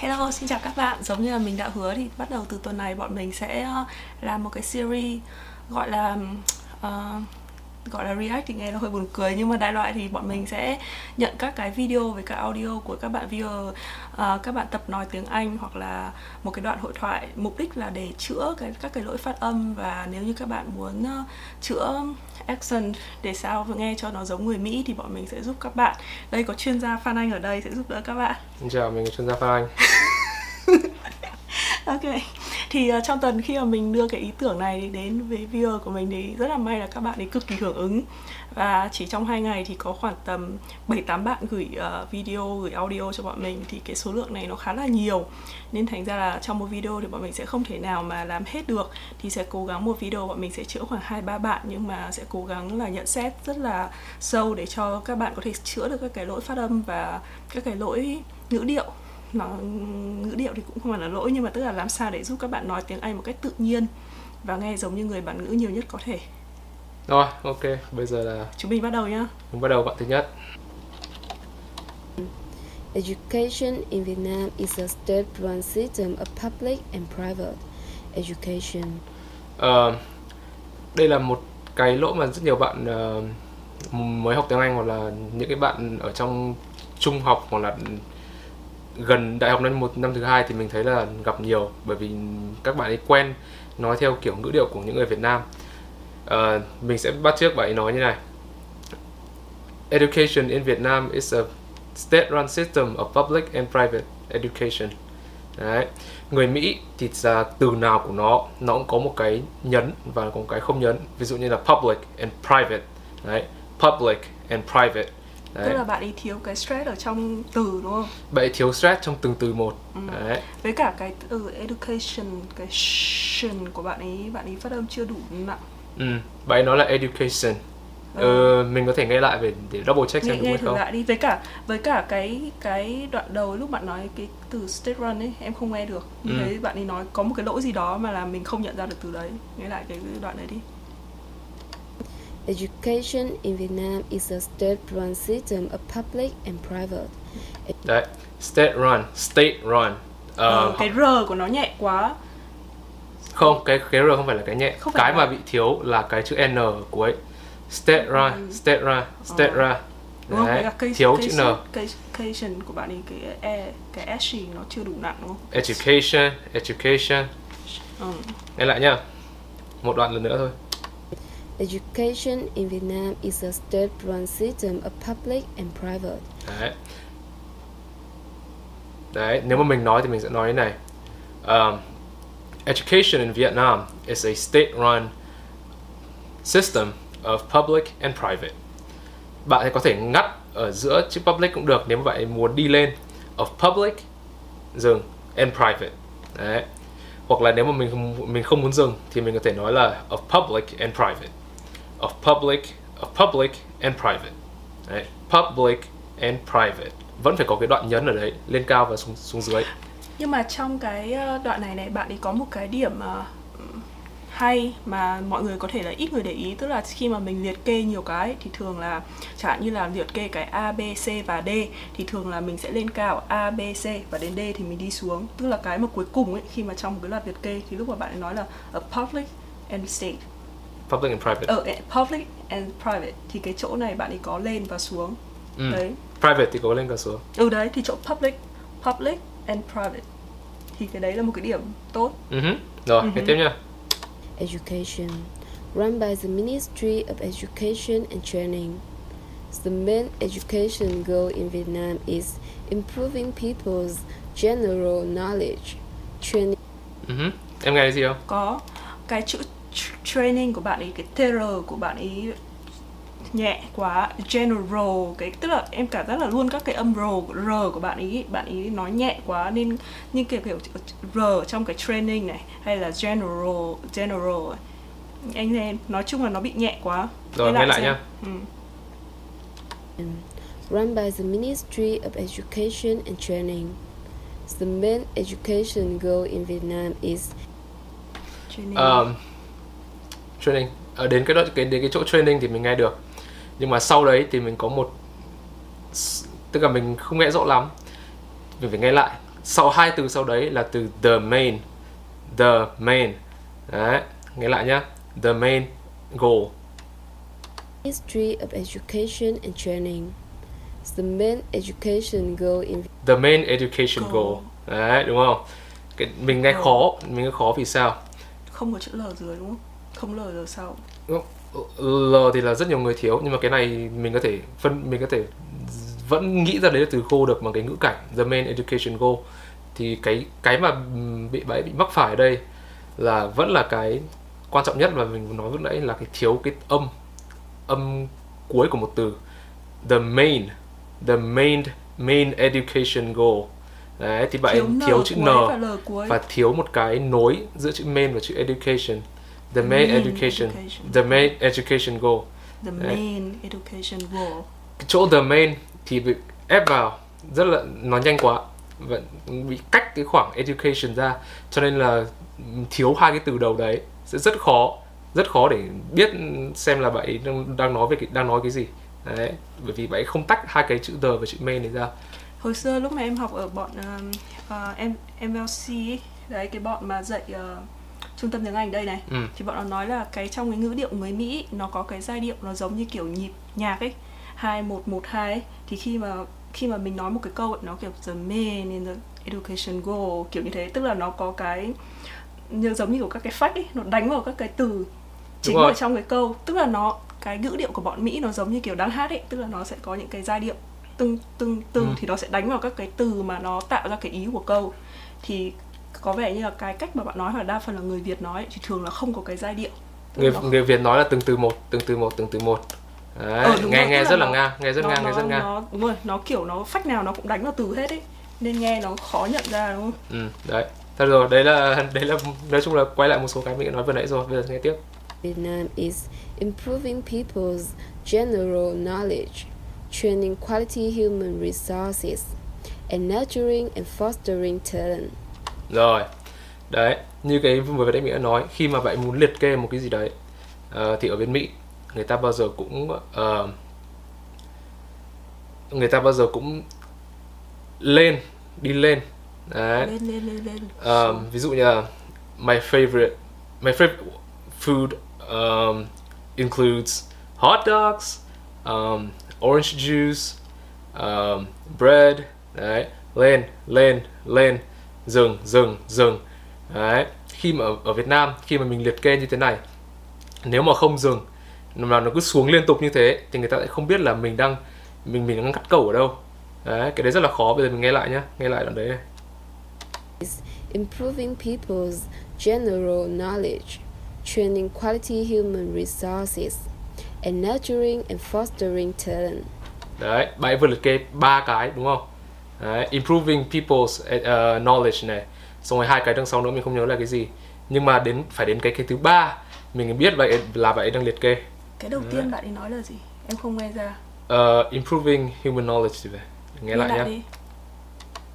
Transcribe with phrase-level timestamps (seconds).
[0.00, 1.02] Hello, xin chào các bạn.
[1.02, 3.62] Giống như là mình đã hứa thì bắt đầu từ tuần này bọn mình sẽ
[3.62, 3.84] ờ,
[4.20, 5.20] làm một cái series
[5.70, 6.16] gọi là
[6.86, 7.22] uh,
[7.84, 10.28] gọi là react thì nghe nó hơi buồn cười nhưng mà đại loại thì bọn
[10.28, 10.78] mình sẽ
[11.16, 14.82] nhận các cái video với các audio của các bạn viewer uh, các bạn tập
[14.88, 17.28] nói tiếng Anh hoặc là một cái đoạn hội thoại.
[17.36, 20.48] Mục đích là để chữa cái các cái lỗi phát âm và nếu như các
[20.48, 21.26] bạn muốn uh,
[21.60, 22.02] chữa
[22.46, 25.76] accent để sao nghe cho nó giống người Mỹ thì bọn mình sẽ giúp các
[25.76, 25.96] bạn.
[26.30, 28.36] Đây có chuyên gia Phan Anh ở đây sẽ giúp đỡ các bạn.
[28.60, 29.68] Xin chào mình là chuyên gia Phan Anh
[31.84, 32.00] ok.
[32.70, 35.78] Thì uh, trong tuần khi mà mình đưa cái ý tưởng này đến với viewer
[35.78, 38.02] của mình thì rất là may là các bạn ấy cực kỳ hưởng ứng.
[38.54, 40.56] Và chỉ trong hai ngày thì có khoảng tầm
[40.88, 44.32] 7 tám bạn gửi uh, video gửi audio cho bọn mình thì cái số lượng
[44.32, 45.24] này nó khá là nhiều.
[45.72, 48.24] Nên thành ra là trong một video thì bọn mình sẽ không thể nào mà
[48.24, 48.90] làm hết được.
[49.22, 51.86] Thì sẽ cố gắng một video bọn mình sẽ chữa khoảng hai ba bạn nhưng
[51.86, 55.42] mà sẽ cố gắng là nhận xét rất là sâu để cho các bạn có
[55.44, 57.20] thể chữa được các cái lỗi phát âm và
[57.54, 58.18] các cái lỗi
[58.50, 58.92] ngữ điệu
[59.32, 59.48] nó
[60.22, 62.24] ngữ điệu thì cũng không phải là lỗi nhưng mà tức là làm sao để
[62.24, 63.86] giúp các bạn nói tiếng Anh một cách tự nhiên
[64.44, 66.18] và nghe giống như người bản ngữ nhiều nhất có thể.
[67.08, 69.26] Rồi, ok, bây giờ là chúng mình bắt đầu nhá.
[69.52, 70.30] Mình bắt đầu bạn thứ nhất.
[72.94, 77.56] Education in Vietnam is a state-run system of public and private
[78.14, 78.84] education.
[79.56, 79.94] Uh,
[80.94, 81.42] đây là một
[81.76, 83.24] cái lỗi mà rất nhiều bạn uh,
[83.92, 86.54] mới học tiếng Anh hoặc là những cái bạn ở trong
[86.98, 87.76] trung học hoặc là
[89.06, 91.96] gần đại học năm một năm thứ hai thì mình thấy là gặp nhiều bởi
[91.96, 92.10] vì
[92.62, 93.34] các bạn ấy quen
[93.78, 95.42] nói theo kiểu ngữ điệu của những người Việt Nam.
[96.26, 98.16] Uh, mình sẽ bắt trước bạn ấy nói như này.
[99.90, 101.40] Education in Vietnam is a
[101.96, 104.90] state-run system of public and private education.
[105.56, 105.86] Đấy.
[106.30, 110.30] Người Mỹ thì là từ nào của nó nó cũng có một cái nhấn và
[110.30, 110.96] có một cái không nhấn.
[111.18, 112.82] Ví dụ như là public and private.
[113.24, 113.42] Đấy.
[113.78, 115.08] public and private
[115.54, 115.68] Đấy.
[115.68, 118.08] Tức là bạn ấy thiếu cái stress ở trong từ đúng không?
[118.32, 119.76] Bạn ấy thiếu stress trong từng từ một.
[119.94, 120.00] Ừ.
[120.20, 120.40] Đấy.
[120.62, 125.04] Với cả cái từ education, cái tion của bạn ấy, bạn ấy phát âm chưa
[125.04, 125.58] đủ nặng.
[125.98, 126.06] Ừ,
[126.46, 127.54] bạn ấy nói là education.
[128.14, 128.20] Ừ.
[128.22, 130.58] ừ, mình có thể nghe lại về để double check xem nghe, đúng nghe hay
[130.64, 130.74] không.
[130.74, 134.66] lại đi với cả với cả cái cái đoạn đầu lúc bạn nói cái từ
[134.68, 136.06] state run ấy em không nghe được.
[136.24, 136.44] Mình ừ.
[136.44, 138.76] thấy bạn ấy nói có một cái lỗi gì đó mà là mình không nhận
[138.76, 139.30] ra được từ đấy.
[139.58, 140.56] Nghe lại cái đoạn đấy đi.
[142.50, 147.08] Education in Vietnam is a state-run system of public and private.
[147.84, 148.06] Đấy,
[148.40, 149.92] state-run, state-run.
[149.92, 152.14] Uh, ừ, cái R của nó nhẹ quá.
[153.34, 154.76] Không, cái cái R không phải là cái nhẹ.
[154.78, 156.56] Không cái mà bị thiếu là cái chữ N
[156.90, 157.14] của ấy.
[157.70, 158.48] State-run, ừ.
[158.50, 159.74] state-run, state-run.
[160.28, 160.64] Đúng Đấy?
[160.78, 161.56] Cái, thiếu cái, chữ N.
[161.72, 161.88] Cái
[162.18, 165.38] education của bạn ấy cái e cái S nó chưa đủ nặng đúng không?
[165.50, 167.26] Education, education.
[168.00, 168.12] Ừ.
[168.56, 168.96] Nghe lại nhá.
[169.82, 170.50] Một đoạn lần nữa thôi.
[171.60, 176.20] Education in Vietnam is a state-run system of public and private.
[176.60, 176.72] Đấy.
[179.12, 180.72] Đấy, nếu mà mình nói thì mình sẽ nói thế này.
[181.46, 181.78] Um,
[182.64, 185.08] education in Vietnam is a state-run
[186.44, 188.54] system of public and private.
[189.46, 192.68] Bạn có thể ngắt ở giữa chữ public cũng được nếu mà bạn muốn đi
[192.68, 192.96] lên
[193.36, 193.94] of public
[194.76, 195.02] dừng
[195.36, 195.92] and private.
[196.36, 196.64] Đấy.
[197.28, 200.02] Hoặc là nếu mà mình mình không muốn dừng thì mình có thể nói là
[200.10, 201.28] of public and private
[202.00, 202.60] of public,
[203.00, 203.50] of public
[203.80, 204.32] and private.
[204.88, 205.80] Đấy, public
[206.20, 206.90] and private.
[207.22, 209.64] Vẫn phải có cái đoạn nhấn ở đấy, lên cao và xuống xuống dưới.
[210.18, 213.24] Nhưng mà trong cái ờ, đoạn này này bạn ấy có một cái điểm uh,
[214.30, 217.18] hay mà mọi người có thể là ít người để ý tức là khi mà
[217.18, 219.00] mình liệt kê nhiều cái thì thường là
[219.36, 221.48] chẳng hạn như là liệt kê cái A, B, C và D
[221.94, 224.78] thì thường là mình sẽ lên cao A, B, C và đến D thì mình
[224.78, 227.26] đi xuống tức là cái mà cuối cùng ấy khi mà trong một cái loạt
[227.26, 229.26] liệt kê thì lúc mà bạn ấy nói là a public
[229.70, 230.16] and state
[230.90, 234.38] public and private ở uh, public and private thì cái chỗ này bạn ấy có
[234.38, 235.14] lên và xuống
[235.58, 235.70] ừ.
[235.72, 238.34] đấy private thì có lên và xuống ừ đấy thì chỗ public
[238.82, 240.02] public and private
[240.78, 241.60] thì cái đấy là một cái điểm
[241.92, 242.54] tốt uh-huh.
[242.86, 243.26] rồi uh-huh.
[243.26, 243.56] tiếp nha
[244.38, 245.08] education
[245.74, 248.78] run by the Ministry of Education and Training
[249.64, 252.38] The main education goal in Vietnam is
[252.70, 253.98] improving people's
[254.34, 255.76] general knowledge,
[256.20, 256.58] training.
[257.08, 257.30] Uh-huh.
[257.64, 258.16] Em nghe thấy gì không?
[258.26, 258.60] Có.
[259.08, 259.38] Cái chữ
[260.04, 262.32] training của bạn ấy cái tr của bạn ấy
[263.32, 266.98] nhẹ quá general cái tức là em cảm giác là luôn các cái âm r
[267.34, 269.76] r của bạn ấy bạn ấy nói nhẹ quá nên
[270.12, 270.58] như kiểu kiểu
[271.14, 274.52] r trong cái training này hay là general general
[275.34, 277.08] anh em nói chung là nó bị nhẹ quá.
[277.36, 278.00] Rồi nghe lại nhá.
[278.24, 278.30] Ừ.
[280.70, 283.68] run by the Ministry of Education and Training.
[284.58, 287.30] The main education goal in Vietnam is
[288.50, 288.76] training.
[288.76, 289.14] Um,
[290.40, 290.68] training.
[290.96, 292.98] Ở ờ, đến cái đó cái đến cái chỗ training thì mình nghe được.
[293.58, 294.90] Nhưng mà sau đấy thì mình có một
[296.52, 297.70] tức là mình không nghe rõ lắm.
[298.60, 299.10] Mình phải nghe lại.
[299.44, 301.58] Sau hai từ sau đấy là từ the main.
[302.38, 303.14] The main.
[303.72, 304.00] Đấy
[304.36, 304.84] nghe lại nhá.
[305.22, 305.66] The main
[306.16, 306.42] goal.
[307.84, 310.10] Ministry of Education and Training.
[310.96, 314.24] The main education goal in the main education Goal.
[314.24, 314.34] goal.
[314.66, 315.44] Đấy đúng không?
[315.96, 316.92] Cái mình nghe khó.
[317.08, 317.96] Mình nghe khó vì sao?
[318.52, 320.76] Không có chữ L dưới đúng không không L dưới sau.
[321.78, 323.66] L thì là rất nhiều người thiếu nhưng mà cái này
[323.96, 325.24] mình có thể phân mình có thể
[326.08, 328.98] vẫn nghĩ ra đấy là từ goal được bằng cái ngữ cảnh the main education
[328.98, 329.14] goal.
[329.74, 330.76] Thì cái cái mà
[331.32, 332.38] bị bạn bị mắc phải ở đây
[332.96, 334.00] là vẫn là cái
[334.50, 336.88] quan trọng nhất mà mình nói lúc nãy là cái thiếu cái âm
[337.66, 338.06] âm
[338.48, 339.14] cuối của một từ.
[339.88, 340.48] The main
[341.06, 341.62] the main
[341.98, 343.42] main education goal.
[343.98, 347.84] Đấy thì bạn thiếu, thiếu, chữ n và và thiếu một cái nối giữa chữ
[347.84, 349.00] main và chữ education
[349.54, 350.92] the main, Main education, education.
[350.92, 352.18] the main education goal.
[352.64, 352.96] The Đấy.
[352.96, 354.42] main education goal.
[354.78, 355.54] Cái chỗ the main
[355.86, 356.14] thì bị
[356.48, 356.98] ép vào
[357.34, 358.40] rất là nó nhanh quá.
[358.78, 358.98] Và
[359.48, 361.14] bị cách cái khoảng education ra
[361.50, 362.04] cho nên là
[362.70, 363.80] thiếu hai cái từ đầu đấy.
[364.06, 364.78] Sẽ rất khó
[365.14, 365.58] rất khó để
[365.92, 366.10] biết
[366.54, 368.66] xem là bạn ấy đang, đang nói về cái đang nói cái gì.
[369.04, 369.32] Đấy
[369.64, 371.88] bởi vì bạn ấy không tách hai cái chữ the và chữ main này ra.
[372.40, 374.10] Hồi xưa lúc mà em học ở bọn um,
[374.48, 377.58] uh, em MLC ấy, đấy cái bọn mà dạy uh,
[378.20, 379.00] trung tâm tiếng Anh đây này.
[379.10, 379.16] Ừ.
[379.36, 382.00] thì bọn nó nói là cái trong cái ngữ điệu người Mỹ nó có cái
[382.00, 383.92] giai điệu nó giống như kiểu nhịp nhạc ấy
[384.34, 385.42] hai một một hai ấy.
[385.66, 386.14] Thì khi mà
[386.52, 388.92] khi mà mình nói một cái câu ấy, nó kiểu the main in the
[389.24, 390.68] education goal kiểu như thế.
[390.68, 391.72] Tức là nó có cái
[392.50, 394.86] như giống như kiểu các cái phách ấy nó đánh vào các cái từ
[395.42, 396.36] chính ở trong cái câu.
[396.46, 399.10] Tức là nó cái ngữ điệu của bọn Mỹ nó giống như kiểu đang hát
[399.10, 400.54] ấy tức là nó sẽ có những cái giai điệu
[400.96, 401.94] tưng tưng tưng Ừ.
[401.98, 404.38] thì nó sẽ đánh vào các cái từ mà nó tạo ra cái ý của
[404.40, 404.72] câu.
[405.22, 405.52] Thì
[406.00, 408.22] có vẻ như là cái cách mà bạn nói hoặc đa phần là người Việt
[408.22, 409.70] nói thì thường là không có cái giai điệu.
[410.14, 412.26] Tức người là nó- người Việt nói là từng từ một từng từ một từng
[412.30, 412.60] từ một.
[413.20, 415.10] Đấy, Ờ, nghe rồi, nghe là rất là nó- ngang nghe rất nó, ngang nghe
[415.10, 415.40] nó, rất ngang.
[415.40, 418.00] nó đúng rồi nó kiểu nó phách nào nó cũng đánh vào từ hết ấy
[418.40, 419.92] nên nghe nó khó nhận ra đúng không?
[420.10, 420.64] Ừ, đấy.
[420.98, 422.16] Thôi rồi đấy là đấy là
[422.50, 424.42] nói chung là quay lại một số cái mình đã nói vừa nãy rồi bây
[424.42, 424.74] giờ nghe tiếp.
[425.22, 426.04] Vietnam is
[426.38, 427.62] improving people's
[428.12, 429.44] general knowledge,
[429.92, 432.24] training quality human resources,
[432.90, 435.10] and nurturing and fostering talent.
[435.72, 436.02] Rồi.
[436.70, 439.68] Đấy như cái vừa nãy mình đã nói khi mà bạn muốn liệt kê một
[439.70, 440.10] cái gì đấy
[440.70, 441.48] ờ, thì ở bên Mỹ
[441.94, 443.48] người ta bao giờ cũng ờ,
[445.70, 446.62] người ta bao giờ cũng
[447.80, 448.20] lên
[448.62, 449.00] đi lên.
[449.46, 449.86] Đấy.
[449.86, 450.58] Lên lên lên lên.
[450.84, 451.82] Um, ví dụ như là
[452.38, 453.10] my favorite
[453.60, 453.96] my favorite
[454.60, 454.88] food
[455.28, 455.84] um,
[456.36, 457.04] includes
[457.36, 458.20] hot dogs
[458.64, 460.36] um, orange juice
[460.94, 461.46] um,
[461.78, 462.20] bread.
[462.54, 462.86] Đấy.
[463.14, 464.58] Lên lên lên
[465.10, 466.18] dừng dừng dừng.
[466.74, 469.56] Đấy khi mà ở, ở Việt Nam khi mà mình liệt kê như thế này
[470.44, 471.26] nếu mà không dừng
[471.74, 474.14] mà nó cứ xuống liên tục như thế thì người ta lại không biết là
[474.14, 474.56] mình đang
[475.04, 476.14] mình mình đang cắt cầu ở đâu.
[476.64, 477.54] Đấy cái đấy rất là khó.
[477.54, 478.88] Bây giờ mình nghe lại nhá nghe lại đoạn đấy.
[478.88, 478.98] Này
[480.72, 481.98] improving people's
[482.44, 483.80] general knowledge,
[484.24, 486.56] training quality human resources,
[487.22, 489.44] and nurturing and fostering talent.
[490.00, 492.09] đấy bạn vừa liệt kê ba cái đúng không
[492.60, 495.24] đấy, improving people's uh, knowledge này.
[495.62, 497.26] Xong rồi hai cái đằng sau nữa mình không nhớ là cái gì.
[497.68, 499.36] Nhưng mà đến phải đến cái cái thứ ba
[499.74, 501.36] mình biết vậy là ấy đang liệt kê.
[501.78, 502.94] Cái đầu tiên bạn ấy nói là gì?
[503.28, 503.96] Em không nghe ra.
[504.34, 506.26] Uh, improving human knowledge thì phải.
[506.62, 507.04] Nghe lại nhá.
[507.04, 507.22] đi.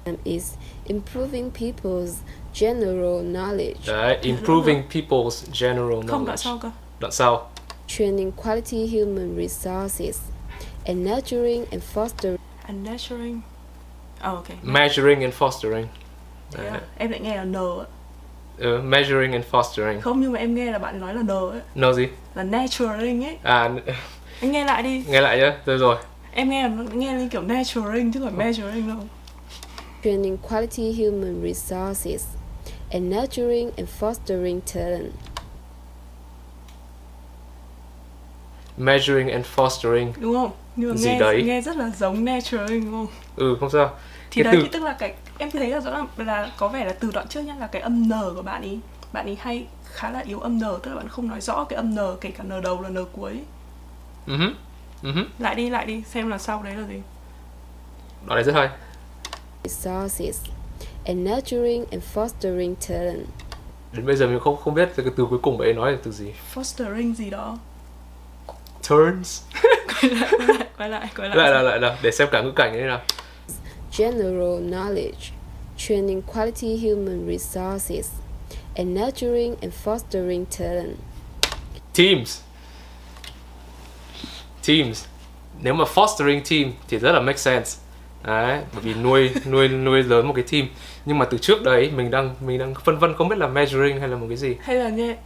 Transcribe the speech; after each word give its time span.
And 0.04 0.18
is 0.24 0.54
improving 0.84 1.50
people's 1.50 2.22
general 2.54 3.22
knowledge, 3.22 3.86
đấy 3.86 4.18
improving 4.22 4.82
people's 4.92 5.44
general 5.60 6.00
không 6.00 6.06
đoạn 6.06 6.24
knowledge. 6.24 6.36
sau 6.36 6.58
cơ. 6.58 6.70
Đoạn 7.00 7.12
sau. 7.12 7.50
Training 7.86 8.32
quality 8.32 8.86
human 8.86 9.36
resources, 9.36 10.20
and 10.84 11.08
nurturing 11.08 11.64
and 11.70 11.82
fostering 11.94 12.36
and 12.66 12.88
nurturing 12.88 13.40
oh, 14.30 14.34
ok. 14.34 14.46
Measuring 14.62 15.22
and 15.22 15.34
fostering. 15.34 15.86
Đấy. 16.56 16.66
à? 16.66 16.80
em 16.98 17.10
lại 17.10 17.20
nghe 17.20 17.36
là 17.36 17.44
n 17.44 17.56
ạ. 17.56 17.86
Uh, 18.58 18.84
measuring 18.84 19.32
and 19.32 19.44
fostering. 19.50 20.00
Không 20.00 20.20
nhưng 20.20 20.32
mà 20.32 20.38
em 20.38 20.54
nghe 20.54 20.72
là 20.72 20.78
bạn 20.78 21.00
nói 21.00 21.14
là 21.14 21.22
n 21.22 21.28
ấy. 21.28 21.60
Nó 21.74 21.92
gì? 21.92 22.06
Là 22.34 22.42
nurturing 22.42 23.24
ấy. 23.24 23.36
À 23.42 23.70
anh 24.40 24.52
nghe 24.52 24.64
lại 24.64 24.82
đi. 24.82 25.04
nghe 25.08 25.20
lại 25.20 25.38
nhá 25.38 25.56
rồi 25.66 25.78
rồi. 25.78 25.96
Em 26.32 26.50
nghe 26.50 26.68
nó 26.68 26.82
nghe 26.92 27.12
như 27.12 27.28
kiểu 27.28 27.42
nurturing 27.42 28.12
chứ 28.12 28.20
không 28.20 28.36
phải 28.36 28.46
measuring 28.46 28.88
đâu. 28.88 28.98
Training 30.04 30.36
quality 30.36 30.92
human 30.92 31.42
resources, 31.42 32.24
and 32.90 33.14
nurturing 33.14 33.70
and 33.76 33.88
fostering 34.00 34.60
talent. 34.74 35.12
measuring 38.76 39.28
and 39.30 39.44
fostering. 39.56 40.12
Đúng 40.20 40.34
không? 40.34 40.50
Nhưng 40.76 40.90
mà 40.90 40.96
Gì 40.96 41.08
nghe 41.08 41.18
đấy? 41.20 41.42
nghe 41.42 41.60
rất 41.60 41.76
là 41.76 41.90
giống 41.98 42.24
nurturing 42.24 42.84
đúng 42.84 42.92
không? 42.92 43.06
Ừ 43.36 43.56
không 43.60 43.70
sao 43.70 43.90
thì 44.30 44.42
Cái 44.42 44.52
đấy 44.52 44.54
từ- 44.56 44.62
thì 44.62 44.68
tức 44.72 44.82
là 44.82 44.92
cái 44.92 45.14
em 45.38 45.50
thấy 45.50 45.70
là 45.70 45.80
rõ 45.80 45.90
ràng 45.90 46.06
là 46.16 46.50
có 46.56 46.68
vẻ 46.68 46.84
là 46.84 46.92
từ 47.00 47.10
đoạn 47.14 47.28
trước 47.28 47.40
nhá 47.40 47.54
là 47.60 47.66
cái 47.66 47.82
âm 47.82 48.08
n 48.08 48.12
của 48.34 48.42
bạn 48.42 48.62
ý. 48.62 48.78
Bạn 49.12 49.26
ý 49.26 49.36
hay 49.40 49.66
khá 49.92 50.10
là 50.10 50.20
yếu 50.26 50.40
âm 50.40 50.58
n 50.58 50.60
tức 50.82 50.90
là 50.90 50.96
bạn 50.96 51.08
không 51.08 51.28
nói 51.28 51.40
rõ 51.40 51.64
cái 51.64 51.76
âm 51.76 51.94
n 51.94 51.98
kể 52.20 52.30
cả 52.30 52.44
n 52.44 52.62
đầu 52.62 52.82
là 52.82 52.88
n 52.88 52.96
cuối. 53.12 53.40
Ừ 54.26 54.36
ừ 55.02 55.12
hứ. 55.12 55.20
lại 55.38 55.54
đi 55.54 55.70
lại 55.70 55.86
đi 55.86 56.02
xem 56.06 56.28
là 56.30 56.38
sau 56.38 56.62
đấy 56.62 56.76
là 56.76 56.86
gì. 56.88 57.00
Đoạn 58.26 58.36
này 58.36 58.44
rất 58.44 58.54
hay 58.54 58.68
resources, 59.64 60.40
and 61.04 61.18
nurturing 61.28 61.84
and 61.90 62.02
fostering 62.14 62.74
talent. 62.88 63.26
đến 63.92 64.06
bây 64.06 64.16
giờ 64.16 64.26
mình 64.26 64.40
không 64.40 64.56
không 64.56 64.74
biết 64.74 64.88
cái 64.96 65.06
từ 65.16 65.26
cuối 65.30 65.38
cùng 65.42 65.58
bạn 65.58 65.68
ấy 65.68 65.74
nói 65.74 65.92
là 65.92 65.98
từ 66.02 66.12
gì. 66.12 66.32
Fostering 66.54 67.14
gì 67.14 67.30
đó. 67.30 67.58
Turns. 68.88 69.42
Quay 70.02 70.10
lại 70.10 70.28
quay 70.78 70.88
lại 70.88 70.88
quay 70.88 70.88
lại 70.88 71.08
quay 71.16 71.28
lại. 71.28 71.36
Lại 71.36 71.50
là 71.50 71.62
lại 71.62 71.78
là 71.80 71.96
để 72.02 72.10
xem 72.10 72.28
cả 72.32 72.42
ngữ 72.42 72.52
cảnh 72.56 72.72
như 72.72 72.78
thế 72.80 72.86
nào 72.86 73.00
general 73.98 74.60
knowledge, 74.60 75.32
training 75.76 76.22
quality 76.22 76.76
human 76.76 77.26
resources, 77.26 78.10
and 78.76 78.94
nurturing 78.94 79.56
and 79.62 79.72
fostering 79.84 80.44
talent. 80.58 80.96
teams. 81.94 82.40
Teams. 84.68 85.04
Nếu 85.62 85.74
mà 85.74 85.84
fostering 85.84 86.40
team 86.50 86.72
thì 86.88 86.98
rất 86.98 87.12
là 87.12 87.20
make 87.20 87.38
sense. 87.38 87.78
Đấy 88.24 88.60
bởi 88.72 88.82
vì 88.82 88.94
nuôi 88.94 89.30
nuôi 89.46 89.68
nuôi 89.68 90.02
lớn 90.02 90.26
một 90.26 90.32
cái 90.36 90.44
team. 90.52 90.68
Nhưng 91.04 91.18
mà 91.18 91.24
từ 91.24 91.38
trước 91.38 91.62
đấy 91.62 91.90
mình 91.96 92.10
đang 92.10 92.34
mình 92.40 92.58
đang 92.58 92.74
phân 92.84 92.98
vân 92.98 93.14
không 93.14 93.28
biết 93.28 93.38
là 93.38 93.46
measuring 93.46 94.00
hay 94.00 94.08
là 94.08 94.16
một 94.16 94.26
cái 94.28 94.36
gì. 94.36 94.56
Hay 94.60 94.76
là 94.76 94.88
nghe 94.88 95.16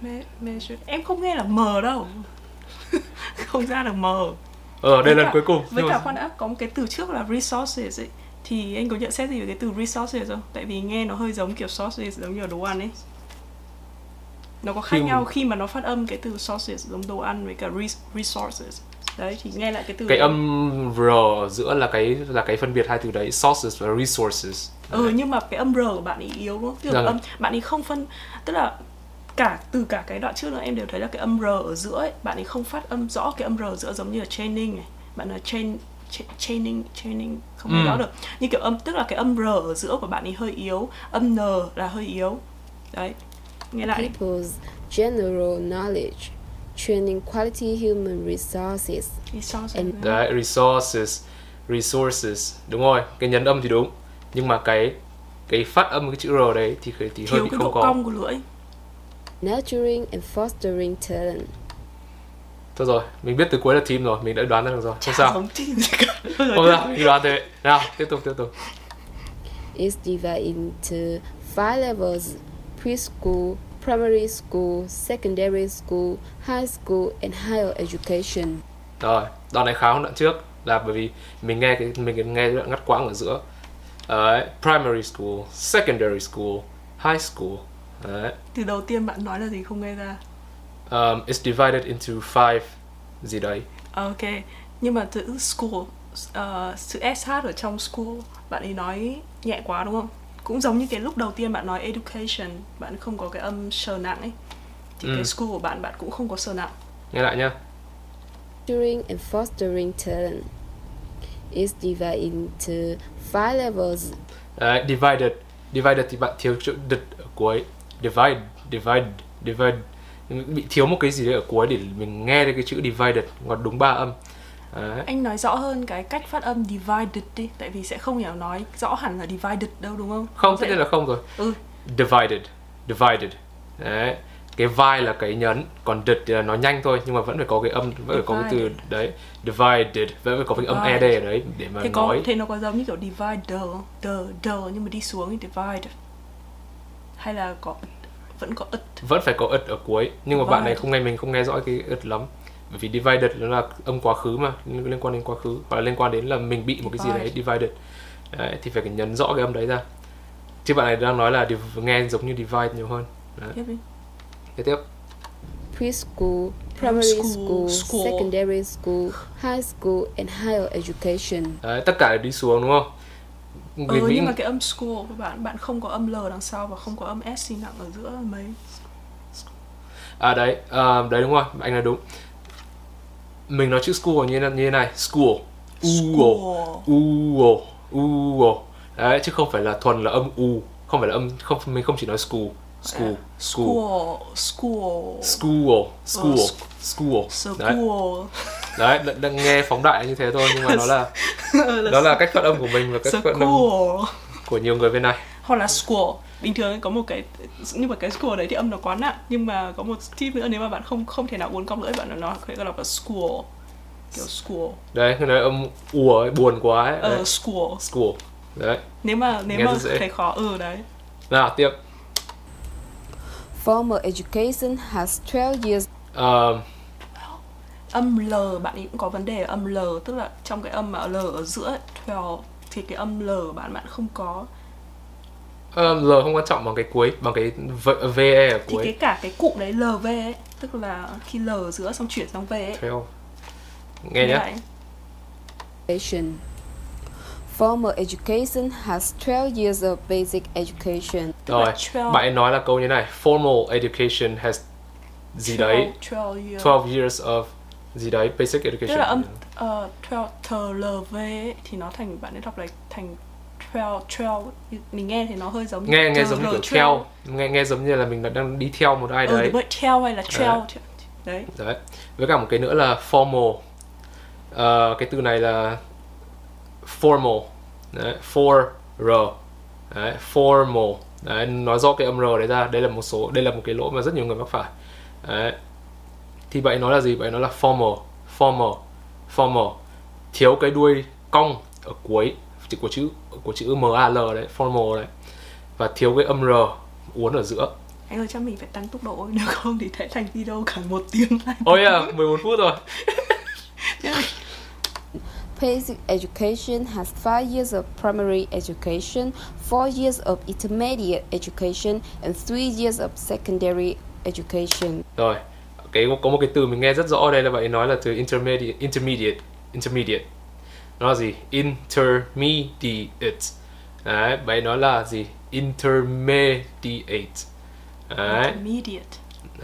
me, 0.00 0.22
measure 0.40 0.76
em 0.86 1.02
không 1.02 1.22
nghe 1.22 1.34
là 1.34 1.42
m 1.42 1.56
đâu. 1.82 2.06
Không 3.46 3.66
ra 3.66 3.82
được 3.82 3.92
m 3.94 4.04
ờ 4.80 5.02
đây 5.02 5.14
Với 5.14 5.24
lần 5.24 5.32
cuối 5.32 5.42
cùng. 5.46 5.64
với 5.70 5.84
cả 5.88 5.98
khoan 6.04 6.14
đã 6.14 6.30
có 6.36 6.46
một 6.46 6.54
cái 6.58 6.68
từ 6.74 6.86
trước 6.86 7.10
là 7.10 7.26
resources 7.30 8.00
ấy. 8.00 8.08
Thì 8.44 8.76
anh 8.76 8.88
có 8.88 8.96
nhận 8.96 9.10
xét 9.10 9.30
gì 9.30 9.40
về 9.40 9.46
cái 9.46 9.56
từ 9.60 9.72
resources 9.78 10.28
không? 10.28 10.42
Tại 10.52 10.64
vì 10.64 10.80
nghe 10.80 11.04
nó 11.04 11.14
hơi 11.14 11.32
giống 11.32 11.54
kiểu 11.54 11.68
sources 11.68 12.18
giống 12.18 12.34
như 12.34 12.40
ở 12.40 12.46
đồ 12.46 12.60
ăn 12.60 12.78
ấy. 12.78 12.90
Nó 14.62 14.72
có 14.72 14.80
khác 14.80 14.96
Khi 14.96 15.02
nhau 15.04 15.24
khi 15.24 15.44
mà 15.44 15.56
nó 15.56 15.66
phát 15.66 15.84
âm 15.84 16.06
cái 16.06 16.18
từ 16.22 16.38
sources 16.38 16.86
giống 16.86 17.06
đồ 17.08 17.18
ăn 17.18 17.44
với 17.46 17.54
cả 17.54 17.68
res- 17.68 17.96
resources. 18.14 18.80
Đấy 19.18 19.38
thì 19.42 19.50
nghe 19.56 19.72
lại 19.72 19.84
cái 19.86 19.96
từ 19.98 20.06
cái 20.08 20.18
đấy. 20.18 20.28
âm 20.28 20.92
r 20.96 21.00
giữa 21.50 21.74
là 21.74 21.88
cái 21.92 22.16
là 22.28 22.44
cái 22.46 22.56
phân 22.56 22.74
biệt 22.74 22.86
hai 22.88 22.98
từ 22.98 23.10
đấy 23.10 23.30
sources 23.30 23.82
và 23.82 23.88
resources. 23.98 24.70
Ừ 24.90 25.10
nhưng 25.14 25.30
mà 25.30 25.40
cái 25.40 25.58
âm 25.58 25.74
r 25.74 25.78
của 25.94 26.00
bạn 26.00 26.18
ấy 26.18 26.30
yếu 26.38 26.58
đúng 26.58 26.70
không? 26.70 26.76
Tức 26.82 26.90
là 26.90 27.02
Vâng. 27.02 27.06
âm 27.06 27.18
bạn 27.38 27.52
ấy 27.54 27.60
không 27.60 27.82
phân 27.82 28.06
tức 28.44 28.52
là 28.52 28.78
cả 29.36 29.58
từ 29.72 29.84
cả 29.84 30.04
cái 30.06 30.18
đoạn 30.18 30.34
trước 30.34 30.52
nữa 30.52 30.60
em 30.62 30.74
đều 30.76 30.86
thấy 30.86 31.00
là 31.00 31.06
cái 31.06 31.20
âm 31.20 31.40
r 31.40 31.44
ở 31.44 31.74
giữa 31.74 31.98
ấy, 31.98 32.12
bạn 32.22 32.36
ấy 32.38 32.44
không 32.44 32.64
phát 32.64 32.88
âm 32.88 33.08
rõ 33.08 33.30
cái 33.36 33.44
âm 33.44 33.58
r 33.58 33.62
ở 33.62 33.76
giữa 33.76 33.92
giống 33.92 34.12
như 34.12 34.18
là 34.18 34.24
chaining 34.24 34.76
này 34.76 34.84
bạn 35.16 35.28
là 35.30 35.38
chain 35.44 35.76
cha- 36.10 36.24
chaining 36.38 36.82
chaining 36.94 37.40
không 37.56 37.72
Ừ. 37.72 37.84
rõ 37.86 37.96
được. 37.96 38.10
Như 38.40 38.48
kiểu 38.50 38.60
âm 38.60 38.78
tức 38.78 38.94
là 38.96 39.04
cái 39.08 39.16
âm 39.16 39.36
r 39.36 39.40
ở 39.46 39.74
giữa 39.74 39.96
của 40.00 40.06
bạn 40.06 40.24
ấy 40.24 40.32
hơi 40.32 40.50
yếu 40.52 40.88
âm 41.10 41.34
n 41.34 41.38
là 41.74 41.86
hơi 41.86 42.06
yếu. 42.06 42.38
Đấy 42.92 43.14
nghe 43.72 43.86
lại. 43.86 44.10
People's 44.20 44.44
general 44.96 45.60
knowledge, 45.72 46.30
training 46.76 47.20
quality 47.20 47.76
human 47.88 48.26
resources, 48.26 49.10
resources. 49.34 49.76
And- 49.76 49.92
đấy 50.02 50.32
resources 50.34 51.22
resources. 51.68 52.54
Đúng 52.68 52.80
rồi 52.80 53.02
cái 53.18 53.28
nhấn 53.30 53.44
âm 53.44 53.62
thì 53.62 53.68
đúng. 53.68 53.90
Nhưng 54.34 54.48
mà 54.48 54.58
cái 54.64 54.92
cái 55.48 55.64
phát 55.64 55.90
âm 55.90 56.10
cái 56.10 56.16
chữ 56.16 56.28
r 56.28 56.54
đấy 56.54 56.76
thì 56.82 56.92
thì 56.98 57.06
hơi 57.06 57.10
thiếu 57.26 57.44
bị 57.44 57.50
cái 57.50 57.58
không 57.58 57.64
độ 57.64 57.70
có. 57.72 57.82
cong 57.82 58.04
của 58.04 58.10
lưỡi 58.10 58.34
nurturing 59.42 60.06
and 60.12 60.24
fostering 60.34 60.94
talent. 61.08 61.48
thôi 62.76 62.86
rồi 62.86 63.02
mình 63.22 63.36
biết 63.36 63.48
từ 63.50 63.58
cuối 63.62 63.74
là 63.74 63.80
team 63.88 64.04
rồi 64.04 64.18
mình 64.22 64.34
đã 64.34 64.42
đoán 64.42 64.64
ra 64.64 64.70
được 64.70 64.80
rồi 64.80 64.94
không 65.04 65.14
sao 65.14 65.34
giống 65.34 65.48
team 65.48 65.76
gì 65.76 65.88
cả 65.98 66.14
không 66.38 66.66
sao 66.66 66.88
mình 66.88 67.04
đoán 67.04 67.20
thế 67.24 67.42
nào 67.62 67.80
tiếp 67.98 68.06
tục 68.10 68.20
tiếp 68.24 68.32
tục 68.36 68.52
is 69.74 69.96
divided 70.04 70.44
into 70.44 71.20
five 71.56 71.80
levels 71.80 72.34
preschool, 72.82 73.56
primary 73.82 74.28
school, 74.28 74.86
secondary 74.88 75.68
school, 75.68 76.18
high 76.46 76.66
school, 76.66 77.08
and 77.22 77.34
higher 77.34 77.72
education. 77.76 78.60
Rồi, 79.00 79.24
đoạn 79.52 79.66
này 79.66 79.74
khá 79.74 79.92
hơn 79.92 80.02
đoạn 80.02 80.14
trước 80.14 80.44
là 80.64 80.78
bởi 80.78 80.92
vì 80.92 81.10
mình 81.42 81.60
nghe 81.60 81.76
cái 81.78 81.92
mình 81.96 82.32
nghe 82.34 82.50
đoạn 82.50 82.70
ngắt 82.70 82.86
quãng 82.86 83.08
ở 83.08 83.14
giữa. 83.14 83.40
Đấy, 84.08 84.44
primary 84.62 85.02
school, 85.02 85.40
secondary 85.52 86.20
school, 86.20 86.58
high 86.98 87.20
school. 87.20 87.56
Đấy. 88.04 88.32
từ 88.54 88.64
đầu 88.64 88.80
tiên 88.80 89.06
bạn 89.06 89.24
nói 89.24 89.40
là 89.40 89.46
gì 89.46 89.62
không 89.62 89.80
nghe 89.80 89.94
ra 89.94 90.16
Um, 90.90 91.20
it's 91.26 91.32
divided 91.44 91.84
into 91.84 92.12
five 92.32 92.60
gì 93.22 93.40
đấy. 93.40 93.62
Ok, 93.92 94.16
nhưng 94.80 94.94
mà 94.94 95.04
chữ 95.10 95.38
school, 95.38 95.70
uh, 95.80 96.78
chữ 96.88 97.00
SH 97.16 97.30
ở 97.44 97.52
trong 97.52 97.78
school, 97.78 98.06
bạn 98.50 98.62
ấy 98.62 98.74
nói 98.74 99.20
nhẹ 99.44 99.60
quá 99.64 99.84
đúng 99.84 99.94
không? 99.94 100.08
Cũng 100.44 100.60
giống 100.60 100.78
như 100.78 100.86
cái 100.90 101.00
lúc 101.00 101.16
đầu 101.16 101.30
tiên 101.30 101.52
bạn 101.52 101.66
nói 101.66 101.80
education, 101.80 102.50
bạn 102.78 102.96
không 103.00 103.18
có 103.18 103.28
cái 103.28 103.42
âm 103.42 103.70
sờ 103.70 103.98
nặng 103.98 104.20
ấy. 104.20 104.32
Thì 104.98 105.08
Ừ. 105.08 105.14
cái 105.14 105.24
school 105.24 105.48
của 105.48 105.58
bạn, 105.58 105.82
bạn 105.82 105.94
cũng 105.98 106.10
không 106.10 106.28
có 106.28 106.36
sờ 106.36 106.54
nặng. 106.54 106.70
Nghe 107.12 107.22
lại 107.22 107.36
nhá. 107.36 107.50
Nurturing 108.72 109.02
and 109.08 109.20
fostering 109.32 109.92
talent 110.06 110.42
is 111.50 111.74
divided 111.80 112.20
into 112.22 112.72
five 113.32 113.54
levels 113.56 114.12
Đấy, 114.56 114.84
divided. 114.88 115.32
Divided 115.74 116.06
thì 116.10 116.16
bạn 116.16 116.34
thiếu 116.38 116.56
chữ 116.60 116.74
địch 116.88 117.04
ở 117.18 117.24
cuối. 117.34 117.64
Divide, 118.02 118.40
divide, 118.72 119.06
divide. 119.46 119.76
Bị 120.46 120.64
thiếu 120.70 120.86
một 120.86 120.96
cái 121.00 121.10
gì 121.10 121.24
đấy 121.26 121.34
ở 121.34 121.42
cuối 121.48 121.66
để 121.66 121.78
mình 121.98 122.26
nghe 122.26 122.44
được 122.44 122.52
cái 122.52 122.62
chữ 122.66 122.80
divided 122.84 123.24
còn 123.48 123.62
đúng 123.62 123.78
ba 123.78 123.88
âm. 123.90 124.12
Đấy. 124.76 125.02
Anh 125.06 125.22
nói 125.22 125.38
rõ 125.38 125.54
hơn 125.54 125.86
cái 125.86 126.02
cách 126.02 126.26
phát 126.28 126.42
âm 126.42 126.64
divided 126.64 127.24
đi, 127.36 127.48
tại 127.58 127.70
vì 127.70 127.82
sẽ 127.82 127.98
không 127.98 128.18
hiểu 128.18 128.34
nói 128.34 128.64
rõ 128.78 128.94
hẳn 128.94 129.18
là 129.18 129.26
divided 129.26 129.70
đâu 129.80 129.96
đúng 129.96 130.08
không? 130.08 130.26
Không, 130.34 130.56
tất 130.56 130.60
sẽ- 130.60 130.68
nhiên 130.68 130.78
là 130.78 130.84
không 130.90 131.06
rồi. 131.06 131.18
Ừ, 131.36 131.52
divided 131.98 132.40
divided 132.88 133.30
đấy 133.78 134.16
cái 134.56 134.66
vai 134.66 135.02
là 135.02 135.12
cái 135.12 135.34
nhấn 135.34 135.64
còn 135.84 136.02
địch 136.04 136.22
thì 136.26 136.34
là 136.34 136.42
nó 136.42 136.54
nhanh 136.54 136.80
thôi 136.84 137.00
nhưng 137.06 137.14
mà 137.14 137.20
vẫn 137.20 137.36
phải 137.36 137.46
có 137.46 137.60
cái 137.60 137.70
âm 137.70 137.90
vẫn 138.06 138.16
phải 138.16 138.26
có 138.26 138.34
cái 138.42 138.50
từ 138.50 138.56
Divided. 138.58 138.76
đấy 138.90 139.12
divided 139.44 140.10
vẫn 140.24 140.36
phải 140.38 140.44
có 140.46 140.54
cái 140.54 140.66
âm 140.66 140.82
ed 140.84 141.00
Divided. 141.00 141.22
ở 141.22 141.26
đấy 141.30 141.42
để 141.58 141.66
mà 141.74 141.80
thế 141.82 141.90
có 141.92 142.06
nói 142.06 142.22
thế 142.24 142.34
nó 142.34 142.44
có 142.46 142.58
giống 142.58 142.78
như 142.78 142.84
kiểu 142.84 142.96
divider? 142.96 143.60
The, 144.02 144.10
the 144.42 144.52
nhưng 144.72 144.84
mà 144.84 144.88
đi 144.90 145.00
xuống 145.00 145.30
thì 145.38 145.48
divide. 145.48 145.88
Hay 147.26 147.34
là 147.34 147.54
có 147.60 147.74
vẫn 148.38 148.54
có 148.54 148.66
ứt 148.70 148.82
vẫn 149.08 149.20
phải 149.24 149.34
có 149.38 149.46
ứt 149.46 149.68
ở 149.68 149.78
cuối 149.86 150.10
nhưng 150.24 150.38
mà 150.38 150.44
bạn 150.44 150.64
này 150.64 150.74
Divided. 150.74 150.82
không 150.82 150.90
nghe 150.90 151.00
mình 151.00 151.16
không 151.16 151.32
nghe 151.32 151.44
rõ 151.44 151.60
cái 151.66 151.82
ứt 151.88 152.06
lắm 152.06 152.20
bởi 152.70 152.78
vì 152.78 152.90
divided 152.92 153.30
nó 153.36 153.48
là 153.48 153.62
âm 153.84 154.00
quá 154.00 154.14
khứ 154.14 154.36
mà 154.36 154.52
liên 154.66 154.90
liên 154.90 155.00
quan 155.00 155.14
đến 155.14 155.22
quá 155.24 155.36
khứ 155.42 155.58
hoặc 155.68 155.76
là 155.76 155.82
liên 155.82 155.96
quan 155.96 156.12
đến 156.12 156.26
là 156.26 156.36
mình 156.38 156.66
bị 156.66 156.80
một 156.82 156.90
cái 156.92 157.06
gì 157.06 157.18
đấy 157.18 157.32
divided 157.34 157.70
đấy, 158.38 158.56
thì 158.62 158.70
phải 158.70 158.82
nhấn 158.82 159.16
rõ 159.16 159.32
cái 159.36 159.44
âm 159.44 159.52
đấy 159.52 159.66
ra 159.66 159.80
chứ 160.64 160.74
bạn 160.74 160.86
này 160.86 160.96
đang 160.96 161.16
nói 161.16 161.30
là 161.30 161.48
nghe 161.76 162.08
giống 162.08 162.26
như 162.26 162.34
divide 162.36 162.68
nhiều 162.76 162.86
hơn 162.86 163.04
đấy. 163.40 163.50
tiếp 163.54 163.64
đi. 163.68 163.76
tiếp 164.64 164.76
preschool, 165.76 166.48
primary 166.78 167.12
School, 167.12 167.30
school, 167.32 167.68
school. 167.68 168.00
secondary 168.04 168.62
school, 168.62 169.08
high 169.42 169.64
school, 169.64 170.02
and 170.16 170.30
higher 170.42 170.66
education. 170.70 171.44
đấy, 171.62 171.82
tất 171.86 171.96
cả 171.98 172.08
đều 172.08 172.18
đi 172.18 172.32
xuống 172.32 172.62
đúng 172.62 172.70
không 172.70 172.92
Ừ 173.76 174.08
nhưng 174.08 174.24
mà 174.24 174.32
cái 174.32 174.44
âm 174.44 174.60
school 174.60 174.88
của 174.88 175.14
bạn 175.18 175.44
bạn 175.44 175.56
không 175.58 175.80
có 175.80 175.88
âm 175.88 176.06
L 176.06 176.16
đằng 176.30 176.40
sau 176.40 176.66
và 176.66 176.76
không 176.76 176.96
có 176.96 177.06
âm 177.06 177.20
S 177.36 177.40
sinh 177.40 177.60
nặng 177.60 177.72
ở 177.78 177.86
giữa 177.96 178.10
mấy? 178.22 178.44
À 180.18 180.34
đấy, 180.34 180.56
à, 180.70 181.02
đấy 181.10 181.22
đúng 181.22 181.32
rồi, 181.32 181.44
anh 181.60 181.72
nói 181.72 181.82
đúng. 181.82 181.96
Mình 183.48 183.70
nói 183.70 183.80
chữ 183.82 183.92
school 183.92 184.26
như, 184.26 184.40
như 184.40 184.64
thế 184.64 184.70
này, 184.70 184.90
school. 184.94 185.36
Uo, 185.82 186.82
uo, 186.86 187.60
uo. 187.90 188.54
Đấy, 188.96 189.20
chứ 189.22 189.32
không 189.32 189.50
phải 189.50 189.62
là 189.62 189.78
thuần 189.80 190.04
là 190.04 190.10
âm 190.10 190.30
u, 190.36 190.62
không 190.86 191.00
phải 191.00 191.08
là 191.08 191.14
âm 191.14 191.30
không 191.42 191.58
mình 191.66 191.84
không 191.84 191.96
chỉ 191.98 192.06
nói 192.06 192.18
school, 192.18 192.46
school, 192.82 193.12
school, 193.38 193.66
School 194.34 194.72
School. 195.22 195.86
School, 196.04 196.36
school, 196.82 197.14
Ờ, 197.14 197.28
school. 197.28 197.56
Đấy, 197.58 197.74
School 197.74 198.26
đấy, 198.78 198.98
đang- 199.20 199.36
nghe 199.36 199.62
phóng 199.62 199.82
đại 199.82 200.06
như 200.06 200.14
thế 200.14 200.30
thôi 200.32 200.48
nhưng 200.54 200.64
mà 200.64 200.74
nó 200.76 200.86
là 200.86 201.06
đó 201.92 202.00
là 202.04 202.16
cách 202.18 202.30
phát 202.34 202.44
âm 202.44 202.58
của 202.58 202.66
mình 202.72 202.92
và 202.92 202.98
cách 203.04 203.12
phát 203.24 203.30
âm 203.34 203.40
của 204.46 204.58
nhiều 204.58 204.76
người 204.76 204.90
bên 204.90 205.02
này. 205.02 205.16
hoặc 205.42 205.56
là 205.56 205.66
school 205.66 206.10
bình 206.42 206.54
thường 206.54 206.80
có 206.80 206.90
một 206.90 207.02
cái 207.06 207.22
nhưng 207.74 207.88
mà 207.90 207.96
cái 207.96 208.10
school 208.10 208.36
đấy 208.36 208.46
thì 208.50 208.56
âm 208.56 208.70
nó 208.70 208.76
quá 208.76 208.94
nặng 208.94 209.14
nhưng 209.28 209.46
mà 209.46 209.72
có 209.76 209.82
một 209.82 209.98
tip 210.18 210.34
nữa 210.34 210.48
nếu 210.48 210.60
mà 210.60 210.68
bạn 210.68 210.82
không 210.84 211.06
không 211.06 211.26
thể 211.26 211.38
nào 211.38 211.50
uốn 211.52 211.64
cong 211.66 211.82
lưỡi 211.82 211.92
bạn 211.98 212.20
nó 212.20 212.28
có 212.28 212.36
thể 212.46 212.54
gọi 212.54 212.66
là 212.66 212.84
school 212.84 213.40
kiểu 214.16 214.24
school 214.26 214.68
Đấy, 214.94 215.16
cái 215.18 215.28
nói 215.28 215.40
âm 215.40 215.66
ùa 215.92 216.20
ấy, 216.20 216.30
buồn 216.30 216.58
quá 216.62 216.84
ấy. 216.84 217.00
ờ 217.00 217.14
Đấy, 217.16 217.24
school 217.24 217.78
school. 217.80 218.08
Đấy. 218.56 218.78
nếu 219.02 219.16
mà 219.16 219.42
nếu 219.46 219.58
Nghe 219.58 219.64
mà 219.64 219.72
thấy 219.98 220.08
khó 220.08 220.30
ừ 220.36 220.58
đấy 220.58 220.78
Nào, 221.30 221.54
tiếp. 221.56 221.70
Formal 223.64 224.00
education 224.02 224.76
has 224.90 225.20
12 225.34 225.56
years 225.70 225.88
Ờ, 226.14 226.58
âm 227.96 228.18
L 228.18 228.34
bạn 228.62 228.74
ấy 228.74 228.88
cũng 228.90 228.98
có 228.98 229.08
vấn 229.08 229.24
đề 229.24 229.42
ở 229.42 229.46
âm 229.46 229.64
L 229.64 229.78
tức 230.04 230.16
là 230.16 230.30
trong 230.44 230.62
cái 230.62 230.72
âm 230.72 230.92
mà 230.92 231.06
L 231.06 231.16
ở 231.16 231.42
giữa 231.42 231.64
ấy, 231.64 231.78
12 232.06 232.36
thì 232.70 232.82
cái 232.82 232.96
âm 232.96 233.20
L 233.20 233.30
bạn 233.54 233.72
bạn 233.72 233.84
không 233.88 234.06
có. 234.14 234.46
Ờ, 235.74 235.94
L 235.94 236.22
không 236.22 236.34
quan 236.34 236.44
trọng 236.46 236.64
bằng 236.64 236.74
cái 236.74 236.84
cuối 236.92 237.12
bằng 237.20 237.34
cái 237.34 237.50
v, 237.84 237.88
VE 238.14 238.48
ở 238.50 238.58
thì 238.66 238.74
cuối. 238.76 238.84
cái 238.84 238.92
cả 238.92 239.18
cái 239.22 239.32
cụm 239.38 239.58
đấy 239.58 239.72
LV 239.72 240.06
ấy 240.06 240.34
tức 240.60 240.74
là 240.74 241.08
khi 241.26 241.38
L 241.38 241.48
ở 241.50 241.70
giữa 241.70 241.92
xong 241.92 242.08
chuyển 242.10 242.28
sang 242.28 242.46
V 242.46 242.52
ấy. 242.52 242.76
Theo 242.80 243.06
nghe 244.10 244.26
nhé. 244.26 244.54
Formal 247.58 247.92
education 247.96 248.70
has 248.70 249.14
12 249.26 249.56
years 249.56 249.84
of 249.84 249.96
basic 250.08 250.42
education. 250.54 251.32
Tức 251.44 251.54
rồi 251.54 251.64
12 251.94 252.12
bạn 252.12 252.24
ấy 252.24 252.30
nói 252.30 252.52
là 252.52 252.62
câu 252.66 252.80
như 252.80 252.88
này 252.88 253.06
formal 253.22 253.66
education 253.68 254.36
has 254.36 254.60
gì 255.38 255.56
đấy? 255.56 255.92
12 256.10 256.50
years. 256.50 256.64
12 256.64 256.96
years 256.96 257.22
of 257.22 257.44
gì 257.96 258.10
đấy 258.10 258.30
basic 258.38 258.64
education. 258.64 258.88
Tức 258.88 258.96
là 258.96 259.04
âm 259.04 259.22
uh, 259.84 260.10
12 260.10 260.28
thờ 260.42 260.72
LV 260.76 261.16
ấy, 261.16 261.54
thì 261.64 261.78
nó 261.78 261.90
thành 261.90 262.20
bạn 262.20 262.34
ấy 262.34 262.40
đọc 262.44 262.58
lại 262.58 262.68
thành 262.90 263.16
12 263.74 264.00
12 264.18 264.42
mình 264.92 265.06
nghe 265.06 265.26
thì 265.28 265.34
nó 265.34 265.48
hơi 265.48 265.66
giống 265.66 265.90
nghe 265.90 266.10
nghe 266.14 266.24
giống 266.24 266.38
như 266.38 266.48
L 266.48 266.50
kiểu 266.50 266.60
12. 266.60 266.70
theo 266.70 267.04
nghe 267.24 267.48
nghe 267.48 267.64
giống 267.64 267.84
như 267.84 267.96
là 267.96 268.06
mình 268.06 268.34
đang 268.34 268.58
đi 268.58 268.70
theo 268.78 268.96
một 268.96 269.10
ai 269.10 269.26
ừ, 269.26 269.36
đấy. 269.36 269.44
đúng 269.44 269.52
rồi, 269.52 269.64
theo 269.80 270.02
hay 270.02 270.14
là 270.14 270.22
12 270.38 270.60
đấy. 271.24 271.44
Đấy. 271.58 271.76
Với 272.16 272.26
cả 272.26 272.36
một 272.36 272.46
cái 272.50 272.58
nữa 272.58 272.74
là 272.74 273.00
formal. 273.10 273.56
Ờ, 274.54 274.96
cái 274.98 275.08
từ 275.10 275.20
này 275.20 275.38
là 275.38 275.76
formal. 277.00 277.42
Đấy 277.92 278.14
for 278.34 278.64
r. 278.98 279.10
Đấy 279.94 280.14
formal. 280.32 280.96
Đấy 281.22 281.46
nói 281.46 281.78
rõ 281.78 281.92
cái 281.98 282.06
âm 282.06 282.18
r 282.18 282.22
đấy 282.38 282.46
ra. 282.46 282.66
Đây 282.66 282.82
là 282.82 282.88
một 282.88 283.02
số 283.02 283.30
đây 283.30 283.44
là 283.44 283.50
một 283.50 283.60
cái 283.64 283.74
lỗi 283.74 283.90
mà 283.92 284.02
rất 284.02 284.14
nhiều 284.14 284.24
người 284.24 284.36
mắc 284.36 284.48
phải. 284.48 284.70
Đấy 285.28 285.52
thì 286.50 286.60
vậy 286.60 286.78
nói 286.78 286.92
là 286.92 287.00
gì? 287.00 287.14
Vậy 287.14 287.30
nó 287.30 287.38
là 287.38 287.50
formal 287.60 287.98
formal 288.38 288.76
formal. 289.36 289.74
Thiếu 290.32 290.56
cái 290.60 290.70
đuôi 290.70 291.04
cong 291.30 291.56
ở 291.84 291.92
cuối 292.02 292.34
chữ 292.68 292.76
của 292.80 292.88
chữ 292.88 293.08
của 293.44 293.52
chữ 293.52 293.74
mal 293.74 294.14
đấy 294.14 294.46
formal 294.56 294.96
đấy. 294.96 295.06
Và 295.78 295.90
thiếu 295.94 296.14
cái 296.16 296.26
âm 296.26 296.42
r 296.42 296.50
uốn 297.14 297.36
ở 297.36 297.42
giữa. 297.42 297.74
Anh 298.08 298.18
ơi 298.18 298.26
chắc 298.28 298.42
mình 298.42 298.56
phải 298.56 298.68
tăng 298.72 298.88
tốc 298.88 299.04
độ 299.04 299.28
nếu 299.30 299.46
không? 299.48 299.78
Thì 299.78 299.90
sẽ 299.98 300.08
thành 300.08 300.26
video 300.34 300.62
cả 300.66 300.82
một 300.88 301.04
tiếng 301.12 301.38
này 301.46 301.56
ôi 301.64 301.80
yeah, 301.84 302.14
11 302.14 302.40
phút 302.42 302.58
rồi. 302.58 302.72
Basic 305.60 305.96
education 306.06 306.84
has 306.84 307.08
five 307.24 307.46
years 307.54 307.74
of 307.74 307.82
primary 308.00 308.46
education, 308.50 309.32
four 309.70 309.88
years 309.88 310.20
of 310.20 310.36
intermediate 310.46 311.24
education, 311.30 312.00
and 312.22 312.36
three 312.46 312.68
years 312.68 313.00
of 313.00 313.08
secondary 313.16 313.96
education. 314.24 315.02
rồi 315.16 315.36
cái 315.96 316.18
có 316.22 316.30
một 316.30 316.38
cái 316.40 316.50
từ 316.54 316.66
mình 316.66 316.80
nghe 316.80 316.94
rất 316.94 317.08
rõ 317.08 317.18
ở 317.18 317.30
đây 317.30 317.42
là 317.42 317.50
bạn 317.50 317.62
ấy 317.62 317.68
nói 317.68 317.88
là 317.88 317.96
từ 318.02 318.14
intermediate 318.14 318.74
intermediate 318.78 319.38
intermediate. 319.72 320.24
Nó 321.00 321.08
là 321.08 321.14
gì? 321.14 321.34
Intermediate. 321.50 323.38
Đấy 324.04 324.36
bạn 324.36 324.56
ấy 324.56 324.60
nói 324.60 324.78
là 324.78 325.04
gì? 325.04 325.26
Intermediate. 325.50 327.26
Đấy. 328.16 328.44
Intermediate. 328.44 329.16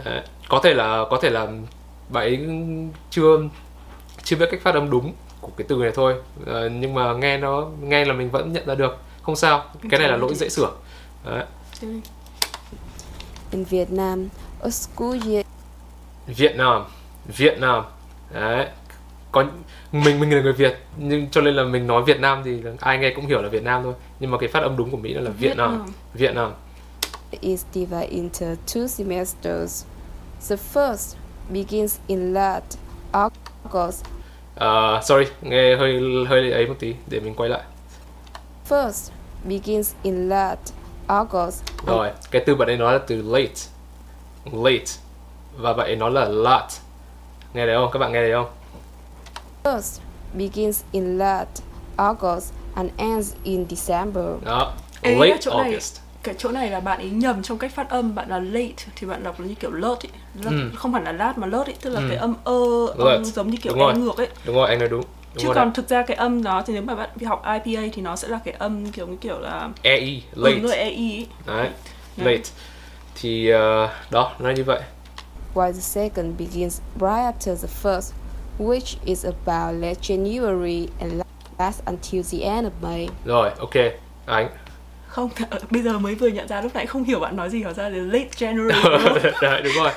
Đấy. 0.05 0.21
có 0.49 0.59
thể 0.63 0.73
là 0.73 1.05
có 1.09 1.19
thể 1.21 1.29
là 1.29 1.47
bạn 2.09 2.23
ấy 2.23 2.39
chưa 3.09 3.37
chưa 4.23 4.35
biết 4.35 4.45
cách 4.51 4.61
phát 4.63 4.75
âm 4.75 4.89
đúng 4.89 5.13
của 5.41 5.51
cái 5.57 5.65
từ 5.67 5.75
này 5.75 5.91
thôi. 5.95 6.15
Ờ, 6.45 6.69
nhưng 6.69 6.93
mà 6.93 7.13
nghe 7.13 7.37
nó 7.37 7.67
nghe 7.81 8.05
là 8.05 8.13
mình 8.13 8.29
vẫn 8.29 8.53
nhận 8.53 8.65
ra 8.65 8.75
được. 8.75 8.97
Không 9.21 9.35
sao. 9.35 9.63
Cái 9.89 9.99
này 9.99 10.09
là 10.09 10.17
lỗi 10.17 10.35
dễ 10.35 10.49
sửa. 10.49 10.71
Đấy. 11.25 11.45
In 13.51 13.63
Vietnam, 13.63 14.29
a 14.63 14.69
school 14.69 15.17
year 15.27 15.45
Việt 16.27 16.55
Nam 16.55 16.83
Việt 17.25 17.59
Nam. 17.59 17.83
Đấy. 18.33 18.67
Có 19.31 19.45
mình 19.91 20.19
mình 20.19 20.33
là 20.35 20.41
người 20.41 20.53
Việt 20.53 20.79
nhưng 20.97 21.29
cho 21.29 21.41
nên 21.41 21.55
là 21.55 21.63
mình 21.63 21.87
nói 21.87 22.03
Việt 22.03 22.19
Nam 22.19 22.41
thì 22.45 22.61
ai 22.79 22.97
nghe 22.97 23.13
cũng 23.15 23.25
hiểu 23.25 23.41
là 23.41 23.49
Việt 23.49 23.63
Nam 23.63 23.83
thôi. 23.83 23.93
Nhưng 24.19 24.31
mà 24.31 24.37
cái 24.37 24.49
phát 24.49 24.63
âm 24.63 24.77
đúng 24.77 24.91
của 24.91 24.97
Mỹ 24.97 25.13
là 25.13 25.21
Việt 25.21 25.47
Việt 25.49 25.57
Nam 25.57 25.71
Nam. 25.71 25.87
Việt 26.13 26.35
Nam. 26.35 26.53
Is 27.41 27.65
divided 27.73 28.09
into 28.09 28.45
two 28.73 28.87
semesters. 28.87 29.85
The 30.49 30.55
first 30.73 31.15
begins 31.49 31.99
in 32.07 32.33
late 32.33 32.65
August. 33.11 34.05
Ờ, 34.55 35.01
sorry 35.03 35.25
nghe 35.41 35.75
hơi 35.75 36.01
hơi 36.27 36.51
ấy 36.51 36.67
một 36.67 36.75
tí 36.79 36.95
để 37.09 37.19
mình 37.19 37.35
quay 37.35 37.49
lại. 37.49 37.61
First 38.69 39.11
begins 39.43 39.93
in 40.03 40.29
late 40.29 40.61
August 41.07 41.63
rồi 41.85 42.11
cái 42.31 42.43
từ 42.45 42.55
bạn 42.55 42.69
ấy 42.69 42.77
nói 42.77 42.93
là 42.93 42.99
từ 43.07 43.21
late. 43.21 43.53
Late 44.51 44.85
và 45.57 45.73
ấy 45.73 45.95
nói 45.95 46.11
là 46.11 46.25
lot 46.25 46.63
nghe 47.53 47.65
thấy 47.65 47.75
không 47.75 47.89
các 47.93 47.99
bạn 47.99 48.11
nghe 48.11 48.21
thấy 48.21 48.31
không 48.31 48.47
First 49.63 49.99
begins 50.33 50.81
in 50.91 51.17
late 51.17 51.51
August 51.97 52.53
and 52.75 52.89
ends 52.97 53.33
in 53.43 53.65
December. 53.69 54.25
đó 54.45 54.73
Ê, 55.01 55.15
late 55.15 55.37
chỗ 55.41 55.51
này 55.51 55.71
August 55.71 55.99
cái 56.23 56.35
chỗ 56.37 56.51
này 56.51 56.69
là 56.69 56.79
bạn 56.79 56.97
ấy 56.97 57.09
nhầm 57.09 57.43
trong 57.43 57.57
cách 57.57 57.71
phát 57.75 57.89
âm 57.89 58.15
bạn 58.15 58.29
là 58.29 58.39
late 58.39 58.71
thì 58.95 59.07
bạn 59.07 59.23
đọc 59.23 59.39
là 59.39 59.47
như 59.47 59.55
kiểu 59.55 59.71
lợt 59.71 59.95
ấy 60.05 60.09
lợt, 60.43 60.51
Ừ. 60.51 60.69
không 60.75 60.93
hẳn 60.93 61.03
là 61.03 61.11
lát 61.11 61.37
mà 61.37 61.47
lợt 61.47 61.63
ấy 61.65 61.75
tức 61.81 61.89
là 61.89 61.99
Ừ. 61.99 62.05
cái 62.09 62.17
âm 62.17 62.35
ơ 62.43 62.53
âm 62.97 63.25
giống 63.25 63.49
như 63.49 63.57
kiểu 63.57 63.73
Đúng 63.73 63.79
rồi. 63.81 63.93
e 63.93 63.97
ngược 63.99 64.17
ấy 64.17 64.27
đúng 64.45 64.55
rồi 64.55 64.69
anh 64.69 64.79
nói 64.79 64.89
đúng 64.89 65.01
đúng 65.01 65.07
chứ 65.37 65.45
rồi 65.45 65.55
còn 65.55 65.65
đấy. 65.67 65.71
thực 65.75 65.89
ra 65.89 66.01
cái 66.01 66.17
âm 66.17 66.43
nó 66.43 66.61
thì 66.61 66.73
nếu 66.73 66.81
mà 66.83 66.95
bạn 66.95 67.09
đi 67.15 67.25
học 67.25 67.43
IPA 67.65 67.81
thì 67.93 68.01
nó 68.01 68.15
sẽ 68.15 68.27
là 68.27 68.39
cái 68.45 68.53
âm 68.59 68.91
kiểu 68.91 69.07
như 69.07 69.15
kiểu 69.21 69.39
là 69.39 69.69
EI 69.81 70.23
ừ, 70.35 70.43
late 70.43 70.59
nó 70.61 70.67
là 70.69 70.75
EI 70.75 71.17
ấy. 71.17 71.27
đấy 71.45 71.69
Đấy. 72.17 72.33
late 72.37 72.49
thì 73.15 73.49
ờ, 73.49 73.89
đó 74.11 74.31
nó 74.39 74.49
như 74.49 74.63
vậy 74.63 74.81
while 75.53 75.73
the 75.73 75.81
second 75.81 76.37
begins 76.37 76.81
right 76.99 77.33
after 77.33 77.55
the 77.55 77.67
first, 77.67 78.13
which 78.59 78.97
is 79.05 79.25
about 79.25 79.75
late 79.81 80.01
January 80.01 80.89
and 80.99 81.23
lasts 81.59 81.81
until 81.85 82.23
the 82.31 82.43
end 82.43 82.67
of 82.67 82.71
May. 82.81 83.09
rồi 83.25 83.51
ok. 83.59 83.73
Anh. 84.25 84.49
Không 85.07 85.29
bây 85.71 85.81
giờ 85.81 85.99
mới 85.99 86.15
vừa 86.15 86.27
nhận 86.27 86.47
ra 86.47 86.61
lúc 86.61 86.71
nãy 86.75 86.85
không 86.85 87.03
hiểu 87.03 87.19
bạn 87.19 87.35
nói 87.35 87.49
gì 87.49 87.63
hóa 87.63 87.73
ra 87.73 87.89
là 87.89 87.97
late 87.97 88.29
January 88.37 89.13
đúng 89.13 89.31
đấy 89.41 89.61
đúng 89.63 89.73
rồi 89.83 89.91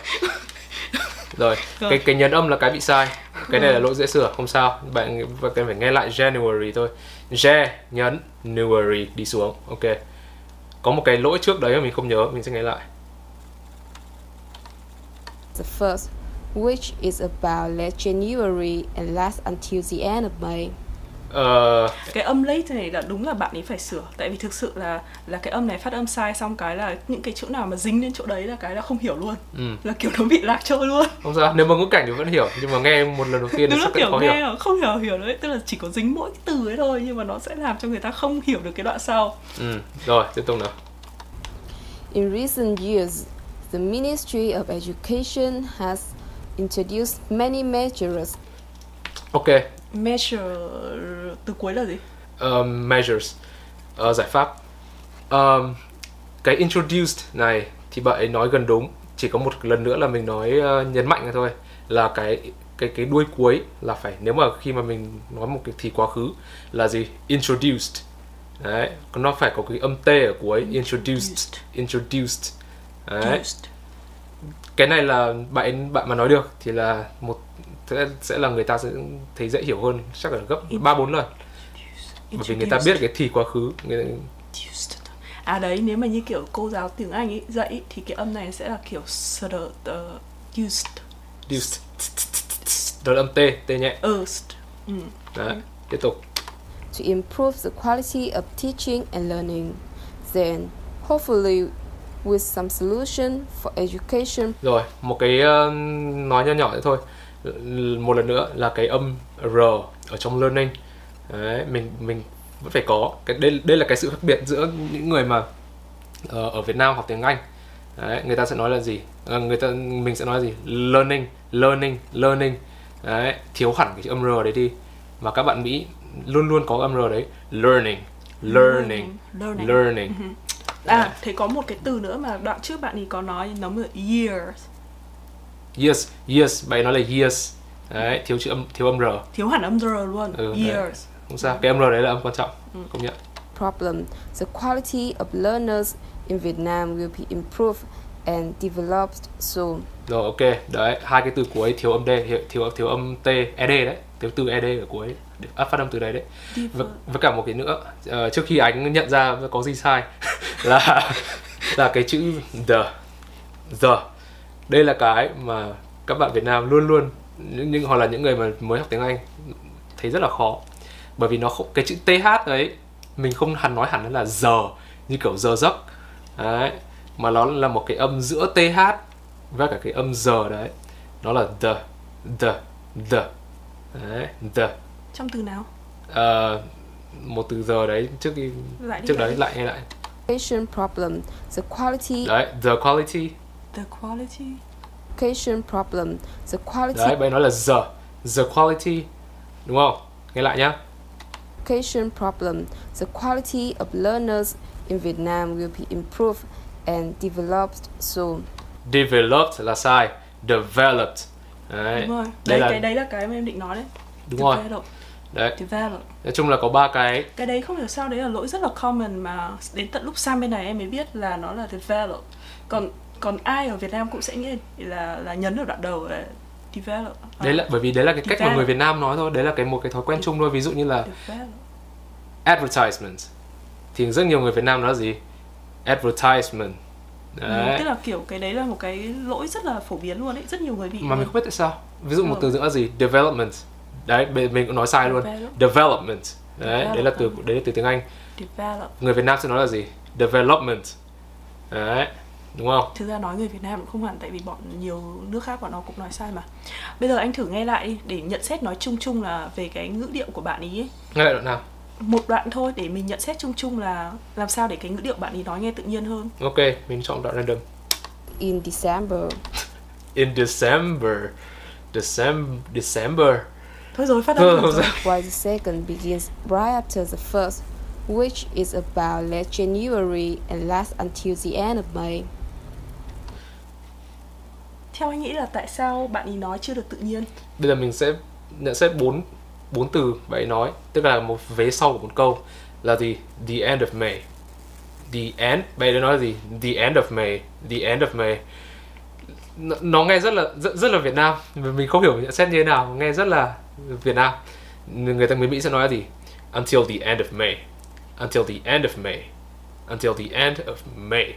rồi. 1.36 1.56
cái 1.90 1.98
cái 1.98 2.14
nhấn 2.14 2.30
âm 2.30 2.48
là 2.48 2.56
cái 2.56 2.70
bị 2.70 2.80
sai. 2.80 3.08
Cái 3.50 3.60
này 3.60 3.72
là 3.72 3.78
lỗi 3.78 3.94
dễ 3.94 4.06
sửa 4.06 4.32
không 4.36 4.46
sao. 4.46 4.78
Bạn 4.92 5.24
bạn 5.40 5.52
cần 5.54 5.66
phải 5.66 5.74
nghe 5.74 5.90
lại 5.90 6.08
January 6.10 6.72
thôi. 6.74 6.88
J 7.30 7.66
nhấn 7.90 8.18
January 8.44 9.06
đi 9.14 9.24
xuống 9.24 9.54
ok. 9.68 9.80
Có 10.82 10.90
một 10.90 11.02
cái 11.04 11.16
lỗi 11.18 11.38
trước 11.42 11.60
đấy 11.60 11.74
mà 11.74 11.80
mình 11.80 11.92
không 11.92 12.08
nhớ 12.08 12.28
mình 12.32 12.42
sẽ 12.42 12.52
nghe 12.52 12.62
lại 12.62 12.78
The 15.58 15.64
first, 15.78 16.08
which 16.54 16.92
is 17.00 17.22
about 17.22 17.78
late 17.78 17.96
January 17.98 18.84
and 18.96 19.14
lasts 19.14 19.40
until 19.44 19.82
the 19.90 20.04
end 20.04 20.26
of 20.26 20.30
May. 20.40 20.70
Ờ, 21.30 21.88
cái 22.12 22.24
âm 22.24 22.42
late 22.42 22.74
này 22.74 22.90
là 22.90 23.02
đúng 23.08 23.26
là 23.26 23.34
bạn 23.34 23.50
ấy 23.52 23.62
phải 23.62 23.78
sửa 23.78 24.02
tại 24.16 24.30
vì 24.30 24.36
thực 24.36 24.52
sự 24.52 24.72
là 24.74 25.00
là 25.26 25.38
cái 25.38 25.52
âm 25.52 25.66
này 25.66 25.78
phát 25.78 25.92
âm 25.92 26.06
sai 26.06 26.34
xong 26.34 26.56
cái 26.56 26.76
là 26.76 26.96
những 27.08 27.22
cái 27.22 27.34
chữ 27.34 27.46
nào 27.50 27.66
mà 27.66 27.76
dính 27.76 28.00
đến 28.00 28.12
chỗ 28.12 28.26
đấy 28.26 28.42
là 28.42 28.56
cái 28.56 28.74
là 28.74 28.82
không 28.82 28.98
hiểu 28.98 29.16
luôn. 29.16 29.34
Ừ, 29.58 29.76
là 29.84 29.92
kiểu 29.98 30.10
nó 30.18 30.24
bị 30.24 30.40
lạc 30.40 30.60
trôi 30.64 30.86
luôn. 30.86 31.06
Không 31.22 31.34
sao 31.34 31.54
nếu 31.54 31.66
mà 31.66 31.74
ngữ 31.74 31.86
cảnh 31.90 32.04
thì 32.06 32.12
vẫn 32.12 32.28
hiểu 32.28 32.48
nhưng 32.60 32.70
mà 32.70 32.78
nghe 32.78 33.04
một 33.04 33.28
lần 33.28 33.40
đầu 33.40 33.50
tiên 33.56 33.70
thì 33.70 33.76
đúng 33.76 33.78
là 33.78 33.84
chắc 33.84 33.94
kiểu 33.94 34.10
khó 34.10 34.18
nghe 34.18 34.36
hiểu. 34.36 34.56
không 34.58 34.80
hiểu 34.80 34.96
hiểu 34.96 35.18
đấy 35.18 35.38
tức 35.40 35.48
là 35.48 35.58
chỉ 35.66 35.76
có 35.76 35.88
dính 35.88 36.14
mỗi 36.14 36.30
cái 36.30 36.40
từ 36.44 36.68
ấy 36.68 36.76
thôi 36.76 37.02
nhưng 37.04 37.16
mà 37.16 37.24
nó 37.24 37.38
sẽ 37.38 37.54
làm 37.54 37.76
cho 37.78 37.88
người 37.88 38.00
ta 38.00 38.10
không 38.10 38.40
hiểu 38.46 38.60
được 38.62 38.72
cái 38.74 38.84
đoạn 38.84 38.98
sau. 38.98 39.36
Ừ, 39.58 39.78
rồi 40.06 40.24
tiếp 40.34 40.42
tục 40.46 40.58
nào. 40.58 40.70
In 42.12 42.32
recent 42.32 42.78
years, 42.80 43.24
the 43.72 43.78
Ministry 43.78 44.52
of 44.52 44.64
Education 44.68 45.62
has 45.76 46.14
introduced 46.56 47.20
many 47.30 47.62
measures. 47.62 48.36
Ok. 49.32 49.48
Measure 49.92 50.54
từ 51.44 51.52
cuối 51.58 51.74
là 51.74 51.84
gì? 51.84 51.96
Um, 52.40 52.88
measures. 52.88 53.34
Ờ, 53.96 54.12
giải 54.12 54.26
pháp. 54.30 54.54
Um, 55.30 55.74
cái 56.42 56.56
introduced 56.56 57.24
này 57.32 57.66
thì 57.90 58.02
bạn 58.02 58.16
ấy 58.16 58.28
nói 58.28 58.48
gần 58.48 58.66
đúng. 58.66 58.88
Chỉ 59.16 59.28
có 59.28 59.38
một 59.38 59.64
lần 59.64 59.84
nữa 59.84 59.96
là 59.96 60.06
mình 60.06 60.26
nói 60.26 60.60
ờ, 60.60 60.82
nhấn 60.82 61.06
mạnh 61.06 61.30
thôi. 61.32 61.50
Là 61.88 62.08
cái 62.14 62.52
cái 62.78 62.88
cái 62.96 63.06
đuôi 63.06 63.24
cuối 63.36 63.62
là 63.80 63.94
phải 63.94 64.12
nếu 64.20 64.34
mà 64.34 64.44
khi 64.60 64.72
mà 64.72 64.82
mình 64.82 65.20
nói 65.30 65.46
một 65.46 65.60
cái 65.64 65.74
thì 65.78 65.90
quá 65.90 66.06
khứ 66.06 66.28
là 66.72 66.88
gì? 66.88 67.06
Introduced. 67.26 68.02
Đấy 68.62 68.90
nó 69.14 69.32
phải 69.32 69.52
có 69.56 69.62
cái 69.68 69.78
âm 69.78 69.96
t 69.96 70.06
ở 70.08 70.32
cuối. 70.40 70.66
Introduced. 70.70 71.54
Introduced 71.72 72.52
đấy. 73.06 73.22
Introduced. 73.22 73.64
cái 74.76 74.86
này 74.86 75.02
là 75.02 75.34
bạn 75.50 75.92
bạn 75.92 76.08
mà 76.08 76.14
nói 76.14 76.28
được 76.28 76.50
thì 76.60 76.72
là 76.72 77.04
một 77.20 77.40
sẽ, 77.86 78.06
sẽ 78.20 78.38
là 78.38 78.48
người 78.48 78.64
ta 78.64 78.78
sẽ 78.78 78.88
thấy 79.36 79.48
dễ 79.48 79.62
hiểu 79.62 79.82
hơn 79.82 80.00
chắc 80.14 80.32
là 80.32 80.38
gấp 80.48 80.60
ba 80.80 80.94
bốn 80.94 81.12
lần. 81.12 81.24
Bởi 82.32 82.40
vì 82.46 82.56
người 82.56 82.68
ta 82.70 82.78
biết 82.84 82.96
cái 83.00 83.12
thì 83.14 83.28
quá 83.28 83.44
khứ 83.44 83.72
người, 83.84 84.14
à 85.44 85.58
đấy 85.58 85.80
nếu 85.82 85.96
mà 85.96 86.06
như 86.06 86.20
kiểu 86.20 86.44
cô 86.52 86.70
giáo 86.70 86.88
tiếng 86.88 87.10
Anh 87.10 87.28
ấy 87.28 87.42
dạy 87.48 87.68
ý, 87.68 87.80
thì 87.88 88.02
cái 88.06 88.14
âm 88.14 88.34
này 88.34 88.52
sẽ 88.52 88.68
là 88.68 88.78
kiểu 88.90 89.00
used. 90.64 90.86
Used. 91.56 91.80
Đó 93.04 93.12
là 93.12 93.20
âm 93.20 93.28
t 93.28 93.38
t 93.66 93.70
nhẹ. 93.70 93.98
Used. 94.08 94.44
Ừ. 94.86 94.94
đấy 95.36 95.56
tiếp 95.90 95.98
tục. 96.00 96.20
To 96.92 97.04
improve 97.04 97.58
the 97.64 97.70
quality 97.82 98.30
of 98.30 98.42
teaching 98.62 99.04
and 99.12 99.30
learning. 99.30 99.74
Then, 100.32 100.68
hopefully, 101.02 101.68
with 102.26 102.38
some 102.38 102.68
solution 102.68 103.44
for 103.62 103.70
education. 103.74 104.52
Rồi 104.62 104.82
một 105.02 105.18
cái 105.18 105.40
ờ, 105.40 105.70
nói 106.14 106.44
nhỏ 106.44 106.52
nhỏ 106.52 106.70
thế 106.74 106.80
thôi. 106.80 106.98
L- 107.44 108.00
một 108.00 108.16
lần 108.16 108.26
nữa 108.26 108.48
là 108.54 108.72
cái 108.74 108.86
âm 108.86 109.16
r 109.42 109.56
ở 110.10 110.16
trong 110.18 110.40
learning. 110.40 110.68
Đấy 111.32 111.64
mình 111.70 111.90
mình 112.00 112.22
vẫn 112.60 112.72
phải 112.72 112.82
có. 112.86 113.12
Cái 113.26 113.38
đây 113.38 113.60
đây 113.64 113.76
là 113.76 113.86
cái 113.88 113.96
sự 113.96 114.10
khác 114.10 114.18
biệt 114.22 114.40
giữa 114.46 114.68
những 114.92 115.08
người 115.08 115.24
mà 115.24 115.42
ờ, 116.28 116.48
ở 116.48 116.62
Việt 116.62 116.76
Nam 116.76 116.96
học 116.96 117.04
tiếng 117.08 117.22
Anh. 117.22 117.36
Đấy, 117.96 118.22
người 118.26 118.36
ta 118.36 118.46
sẽ 118.46 118.56
nói 118.56 118.70
là 118.70 118.80
gì? 118.80 119.00
Ờ, 119.26 119.38
người 119.38 119.56
ta 119.56 119.68
mình 119.76 120.16
sẽ 120.16 120.24
nói 120.24 120.34
là 120.34 120.40
gì? 120.40 120.52
Learning 120.64 121.26
learning 121.52 121.98
learning. 122.12 122.54
Đấy 123.02 123.34
thiếu 123.54 123.72
hẳn 123.72 123.92
cái 123.96 124.04
âm 124.08 124.22
r 124.22 124.44
đấy 124.44 124.52
đi. 124.52 124.70
Mà 125.20 125.30
các 125.30 125.42
bạn 125.42 125.62
Mỹ 125.62 125.86
luôn 126.26 126.48
luôn 126.48 126.66
có 126.66 126.76
âm 126.76 126.94
r 126.94 127.10
đấy. 127.10 127.26
Learning 127.50 127.98
learning 128.42 129.16
learning, 129.40 129.68
learning 129.68 130.12
à 130.86 131.14
thế 131.22 131.32
có 131.32 131.46
một 131.46 131.64
cái 131.66 131.78
từ 131.84 132.00
nữa 132.02 132.16
mà 132.18 132.36
đoạn 132.42 132.60
trước 132.62 132.80
bạn 132.80 132.96
ấy 132.96 133.06
có 133.08 133.22
nói 133.22 133.50
nó 133.60 133.70
là 133.76 133.88
years. 133.94 134.60
Years 135.78 136.08
years 136.28 136.68
bạn 136.68 136.84
nói 136.84 136.92
là 137.00 137.06
years. 137.10 137.52
Đấy 137.90 138.22
thiếu 138.26 138.38
chữ 138.38 138.50
âm 138.50 138.64
thiếu 138.74 138.86
âm 138.86 138.98
r. 138.98 139.02
Thiếu 139.34 139.48
hẳn 139.48 139.62
âm 139.62 139.80
r 139.80 139.84
luôn 139.84 140.32
Ừ, 140.36 140.54
đấy. 140.56 140.70
years. 140.70 141.04
Không 141.28 141.38
sao 141.38 141.58
cái 141.62 141.70
âm 141.70 141.78
r 141.78 141.82
đấy 141.82 142.02
là 142.02 142.10
âm 142.10 142.20
quan 142.22 142.34
trọng 142.34 142.50
công 142.92 143.02
nhận. 143.02 143.14
Problem, 143.58 144.04
the 144.40 144.46
quality 144.52 145.14
of 145.18 145.24
learners 145.32 145.94
in 146.28 146.38
Vietnam 146.38 146.96
will 146.98 147.08
be 147.18 147.24
improved 147.28 147.82
and 148.24 148.54
developed 148.60 149.18
soon. 149.40 149.80
rồi 150.08 150.24
ok. 150.24 150.68
Đấy 150.72 150.98
hai 151.04 151.22
cái 151.22 151.30
từ 151.36 151.44
cuối 151.54 151.74
thiếu 151.78 151.92
âm 151.92 152.04
d 152.06 152.10
thiếu 152.28 152.38
thiếu, 152.48 152.70
thiếu 152.76 152.86
âm 152.86 153.16
t 153.22 153.26
ed 153.56 153.68
đấy. 153.70 153.96
Thiếu 154.20 154.30
từ 154.36 154.48
ed 154.48 154.64
ở 154.64 154.86
cuối 154.88 155.14
áp 155.56 155.70
phát 155.70 155.80
âm 155.80 155.88
từ 155.90 155.98
đấy. 155.98 156.12
Đấy 156.12 156.22
với, 156.72 156.86
với 157.06 157.20
cả 157.20 157.30
một 157.30 157.42
cái 157.46 157.54
nữa. 157.54 157.82
Ờ, 158.06 158.30
trước 158.30 158.42
khi 158.46 158.58
anh 158.58 158.92
nhận 158.92 159.10
ra 159.10 159.36
có 159.50 159.62
gì 159.62 159.74
sai 159.74 160.02
là 160.64 161.12
là 161.76 161.90
cái 161.94 162.02
chữ 162.02 162.32
the 162.66 162.90
the 163.80 163.96
đây 164.68 164.84
là 164.84 164.92
cái 164.92 165.28
mà 165.40 165.66
các 166.06 166.18
bạn 166.18 166.30
Việt 166.32 166.44
Nam 166.44 166.70
luôn 166.70 166.86
luôn 166.86 167.10
những, 167.38 167.70
những 167.70 167.84
hoặc 167.84 167.96
là 167.96 168.06
những 168.06 168.22
người 168.22 168.36
mà 168.36 168.50
mới 168.60 168.78
học 168.78 168.88
tiếng 168.90 169.00
Anh 169.00 169.18
thấy 169.96 170.10
rất 170.10 170.22
là 170.22 170.28
khó. 170.28 170.58
Bởi 171.16 171.28
vì 171.28 171.38
nó 171.38 171.48
không 171.48 171.66
cái 171.74 171.84
chữ 171.84 171.96
th 172.06 172.46
đấy 172.46 172.72
mình 173.16 173.32
không 173.32 173.54
hẳn 173.54 173.74
nói 173.74 173.86
hẳn 173.90 174.12
là 174.12 174.24
giờ 174.24 174.62
như 175.08 175.16
kiểu 175.16 175.36
giờ 175.36 175.56
giấc. 175.56 175.74
Đấy. 176.38 176.70
Mà 177.16 177.30
nó 177.30 177.44
là 177.44 177.68
một 177.68 177.84
cái 177.86 177.96
âm 177.96 178.20
giữa 178.20 178.52
th 178.54 178.78
và 179.50 179.66
cả 179.66 179.78
cái 179.82 179.92
âm 179.92 180.14
giờ 180.14 180.48
đấy. 180.48 180.68
Nó 181.22 181.32
là 181.32 181.46
the 181.60 181.74
the 182.38 182.52
the 183.10 183.24
đấy 183.94 184.26
the 184.54 184.68
trong 185.18 185.28
từ 185.28 185.42
nào? 185.42 185.64
Ờ, 186.08 186.62
một 187.22 187.46
từ 187.48 187.62
giờ 187.62 187.86
đấy 187.86 188.08
trước 188.20 188.32
khi 188.36 188.50
lại 188.80 189.02
trước 189.06 189.18
đấy 189.18 189.36
lại 189.36 189.52
nghe 189.56 189.64
lại 189.64 189.80
Education 190.26 190.66
problem. 190.66 191.20
The 191.56 191.62
quality 191.68 192.26
đấy 192.26 192.46
the 192.62 192.70
quality. 192.82 193.30
The 193.74 193.82
quality. 194.00 194.44
Education 195.16 195.62
problem. 195.62 196.16
The 196.52 196.58
quality 196.72 196.98
đấy 196.98 197.16
bây 197.16 197.30
nói 197.30 197.40
là 197.40 197.50
the. 197.66 197.74
The 198.36 198.42
quality. 198.54 199.04
Đúng 199.66 199.76
không? 199.76 199.96
Nghe 200.34 200.42
lại 200.42 200.58
nhá. 200.58 200.76
Education 201.64 202.10
problem. 202.10 202.64
The 203.00 203.06
quality 203.20 203.74
of 203.78 203.86
learners 203.92 204.54
in 204.88 204.98
Vietnam 204.98 205.58
will 205.58 205.70
be 205.78 205.84
improved 205.88 206.44
and 206.86 207.14
developed 207.20 207.78
soon. 208.00 208.42
developed 208.92 209.60
là 209.60 209.74
sai. 209.74 210.08
Developed. 210.48 211.18
Đấy. 211.68 212.06
Đúng 212.06 212.16
rồi. 212.16 212.26
Đây 212.46 212.58
đấy 212.58 212.60
là 212.60 212.68
cái 212.70 212.80
đấy 212.80 212.94
là 212.94 213.06
cái 213.10 213.26
mà 213.26 213.34
em 213.34 213.44
định 213.44 213.58
nói 213.58 213.74
đấy. 213.76 213.84
Đúng 214.30 214.40
rồi. 214.40 214.56
Develop 214.56 214.84
đấy. 215.36 215.56
Develop 215.58 216.00
nói 216.24 216.32
chung 216.34 216.48
là 216.48 216.56
có 216.62 216.68
ba 216.68 216.88
cái. 216.92 217.24
Cái 217.36 217.46
đấy 217.46 217.62
không 217.62 217.76
hiểu 217.76 217.86
sao 217.86 218.08
đấy 218.08 218.20
là 218.20 218.28
lỗi 218.28 218.48
rất 218.48 218.62
là 218.62 218.68
common 218.80 219.16
mà 219.18 219.50
đến 219.74 219.88
tận 219.88 220.04
lúc 220.04 220.18
sang 220.18 220.40
bên 220.40 220.50
này 220.50 220.66
em 220.66 220.78
mới 220.78 220.86
biết 220.86 221.16
là 221.16 221.36
nó 221.36 221.52
là 221.52 221.68
develop 221.70 222.24
còn 222.68 222.88
còn 223.20 223.38
ai 223.44 223.68
ở 223.68 223.76
Việt 223.76 223.92
Nam 223.92 224.08
cũng 224.12 224.22
sẽ 224.22 224.36
nghĩ 224.36 224.56
là 224.78 225.18
là 225.24 225.34
nhấn 225.34 225.56
ở 225.56 225.64
đoạn 225.64 225.80
đầu 225.82 226.08
là 226.08 226.24
develop 226.74 227.16
À, 227.38 227.44
đấy 227.44 227.54
là 227.54 227.66
bởi 227.70 227.80
vì 227.80 227.92
đấy 227.92 228.04
là 228.04 228.12
cái 228.12 228.22
cách 228.22 228.30
mà 228.40 228.44
Develop. 228.44 228.56
người 228.56 228.66
Việt 228.66 228.76
Nam 228.76 229.00
nói 229.00 229.16
thôi. 229.16 229.30
Đấy 229.34 229.44
là 229.44 229.52
cái 229.56 229.66
một 229.66 229.80
cái 229.82 229.92
thói 229.92 230.02
quen 230.06 230.18
chung 230.22 230.38
thôi. 230.38 230.50
Ví 230.50 230.60
dụ 230.60 230.70
như 230.72 230.84
là 230.84 231.04
develop 231.26 231.48
advertisement 232.44 233.18
thì 233.94 234.12
rất 234.12 234.26
nhiều 234.26 234.40
người 234.40 234.52
Việt 234.52 234.64
Nam 234.64 234.82
nói 234.82 234.94
gì? 234.94 235.14
Advertisement. 235.84 236.72
Ừ, 237.40 237.48
đấy. 237.48 237.78
tức 237.78 237.84
là 237.84 237.96
kiểu 238.04 238.24
cái 238.28 238.38
đấy 238.38 238.54
là 238.54 238.64
một 238.64 238.76
cái 238.80 238.96
lỗi 239.26 239.48
rất 239.48 239.64
là 239.64 239.80
phổ 239.80 239.96
biến 239.96 240.18
luôn 240.20 240.34
đấy. 240.34 240.44
Rất 240.48 240.60
nhiều 240.60 240.76
người 240.76 240.88
bị 240.88 240.98
mà 241.02 241.16
mình 241.16 241.24
không 241.24 241.34
biết 241.34 241.40
tại 241.44 241.50
sao. 241.50 241.78
Ví 242.02 242.14
dụ 242.16 242.24
một 242.24 242.34
Ừ. 242.34 242.38
từ 242.42 242.50
nữa 242.58 242.62
là 242.64 242.70
gì? 242.70 242.90
Development 243.00 243.52
đấy 244.06 244.26
mình 244.32 244.52
mình 244.52 244.66
cũng 244.66 244.76
nói 244.76 244.86
sai 244.86 245.10
luôn. 245.10 245.22
Develop. 245.24 245.50
development. 245.60 246.22
Đấy 246.58 246.84
đấy 246.84 247.02
là 247.02 247.10
từ 247.18 247.30
đấy 247.44 247.56
là 247.56 247.62
từ 247.64 247.72
tiếng 247.72 247.84
Anh. 247.84 248.00
Develop. 248.38 249.02
Người 249.02 249.12
Việt 249.14 249.24
Nam 249.24 249.38
sẽ 249.42 249.48
nói 249.48 249.58
là 249.58 249.66
gì? 249.66 249.84
Development. 250.18 250.82
Đấy 251.70 252.06
đúng 252.58 252.68
không? 252.68 252.90
Thực 252.94 253.08
ra 253.08 253.18
nói 253.18 253.36
người 253.36 253.48
Việt 253.48 253.62
Nam 253.62 253.80
cũng 253.80 253.86
không 253.86 254.04
hẳn 254.04 254.16
tại 254.20 254.30
vì 254.30 254.40
bọn 254.44 254.56
nhiều 254.80 255.02
nước 255.30 255.44
khác 255.44 255.60
bọn 255.60 255.72
nó 255.72 255.80
cũng 255.80 255.98
nói 255.98 256.08
sai 256.12 256.32
mà. 256.32 256.42
Bây 257.00 257.08
giờ 257.08 257.16
anh 257.16 257.32
thử 257.32 257.46
nghe 257.46 257.64
lại 257.64 257.86
đi 257.86 257.98
để 258.06 258.20
nhận 258.20 258.42
xét 258.42 258.62
nói 258.62 258.76
chung 258.80 258.96
chung 259.00 259.22
là 259.22 259.50
về 259.56 259.68
cái 259.68 259.88
ngữ 259.88 260.08
điệu 260.12 260.26
của 260.32 260.40
bạn 260.40 260.60
ý 260.60 260.80
ấy. 260.80 260.88
nghe 261.14 261.24
lại 261.24 261.32
đoạn 261.32 261.44
nào? 261.44 261.60
Một 262.00 262.24
đoạn 262.28 262.50
thôi 262.50 262.72
để 262.76 262.88
mình 262.88 263.06
nhận 263.06 263.20
xét 263.20 263.38
chung 263.38 263.54
chung 263.54 263.78
là 263.78 264.12
làm 264.36 264.48
sao 264.48 264.68
để 264.68 264.76
cái 264.76 264.90
ngữ 264.90 265.00
điệu 265.02 265.14
bạn 265.18 265.32
ý 265.34 265.42
nói 265.42 265.60
nghe 265.60 265.70
tự 265.70 265.82
nhiên 265.82 266.04
hơn. 266.04 266.28
Ok 266.40 266.58
mình 266.88 267.02
chọn 267.02 267.22
đoạn 267.22 267.34
random. 267.34 267.58
In 268.38 268.60
December, 268.64 269.20
in 270.14 270.34
December. 270.36 271.12
December 271.94 272.58
December 272.74 273.36
thôi 273.96 274.06
rồi 274.06 274.22
phát 274.22 274.36
âm 274.36 274.60
rồi. 274.62 274.72
while 275.04 275.22
the 275.22 275.30
second 275.30 275.88
begins 275.88 276.30
right 276.44 276.84
after 276.84 277.04
the 277.04 277.18
first, 277.32 277.62
which 278.08 278.46
is 278.54 278.74
about 278.74 279.30
late 279.30 279.50
January 279.50 280.36
and 280.48 280.68
lasts 280.68 280.94
until 280.98 281.34
the 281.44 281.58
end 281.58 281.78
of 281.78 281.84
May. 281.94 282.22
theo 284.98 285.10
anh 285.10 285.20
nghĩ 285.20 285.32
là 285.32 285.46
tại 285.46 285.68
sao 285.68 286.06
bạn 286.12 286.26
ý 286.26 286.36
nói 286.36 286.58
chưa 286.58 286.74
được 286.74 286.88
tự 286.88 286.96
nhiên? 286.96 287.24
Bây 287.58 287.68
giờ 287.68 287.74
mình 287.74 287.92
sẽ 287.92 288.12
nhận 288.58 288.74
xét 288.74 288.96
bốn 288.96 289.22
bốn 289.72 289.88
từ 289.88 290.14
bạn 290.28 290.40
ấy 290.40 290.46
nói 290.46 290.70
tức 290.92 291.04
là 291.04 291.20
một 291.20 291.56
vế 291.56 291.70
sau 291.70 291.92
của 291.92 291.98
một 291.98 292.14
câu 292.14 292.38
là 292.82 292.96
gì? 292.96 293.16
The 293.48 293.54
end 293.54 293.82
of 293.82 293.86
May. 293.92 294.22
The 295.12 295.20
end 295.36 295.62
bạn 295.76 295.94
ấy 295.94 296.00
nói 296.00 296.12
là 296.12 296.18
gì? 296.18 296.34
The 296.62 296.72
end 296.72 296.96
of 296.96 297.02
May 297.10 297.40
the 297.70 297.78
end 297.78 298.02
of 298.02 298.08
May. 298.12 298.38
Nó, 299.56 299.76
nó 299.80 300.04
nghe 300.04 300.18
rất 300.20 300.34
là 300.34 300.44
rất, 300.60 300.76
rất 300.76 300.92
là 300.92 300.98
Việt 300.98 301.14
Nam 301.14 301.34
mình 301.54 301.88
không 301.88 302.02
hiểu 302.02 302.18
nhận 302.18 302.32
xét 302.32 302.48
như 302.48 302.58
thế 302.58 302.64
nào 302.64 302.94
nghe 302.98 303.12
rất 303.12 303.28
là 303.28 303.54
Việt 303.78 304.16
Nam. 304.16 304.32
Người 304.86 305.26
ta 305.26 305.34
người 305.34 305.48
Mỹ 305.48 305.60
sẽ 305.60 305.70
nói 305.70 305.82
là 305.82 305.88
gì? 305.88 306.02
Until 306.52 306.80
the 306.88 307.06
end 307.06 307.20
of 307.20 307.24
May. 307.30 307.56
Until 308.18 308.42
the 308.48 308.54
end 308.64 308.84
of 308.84 309.02
May. 309.02 309.24
Until 309.86 310.12
the 310.18 310.24
end 310.32 310.60
of 310.60 310.74
May. 310.96 311.34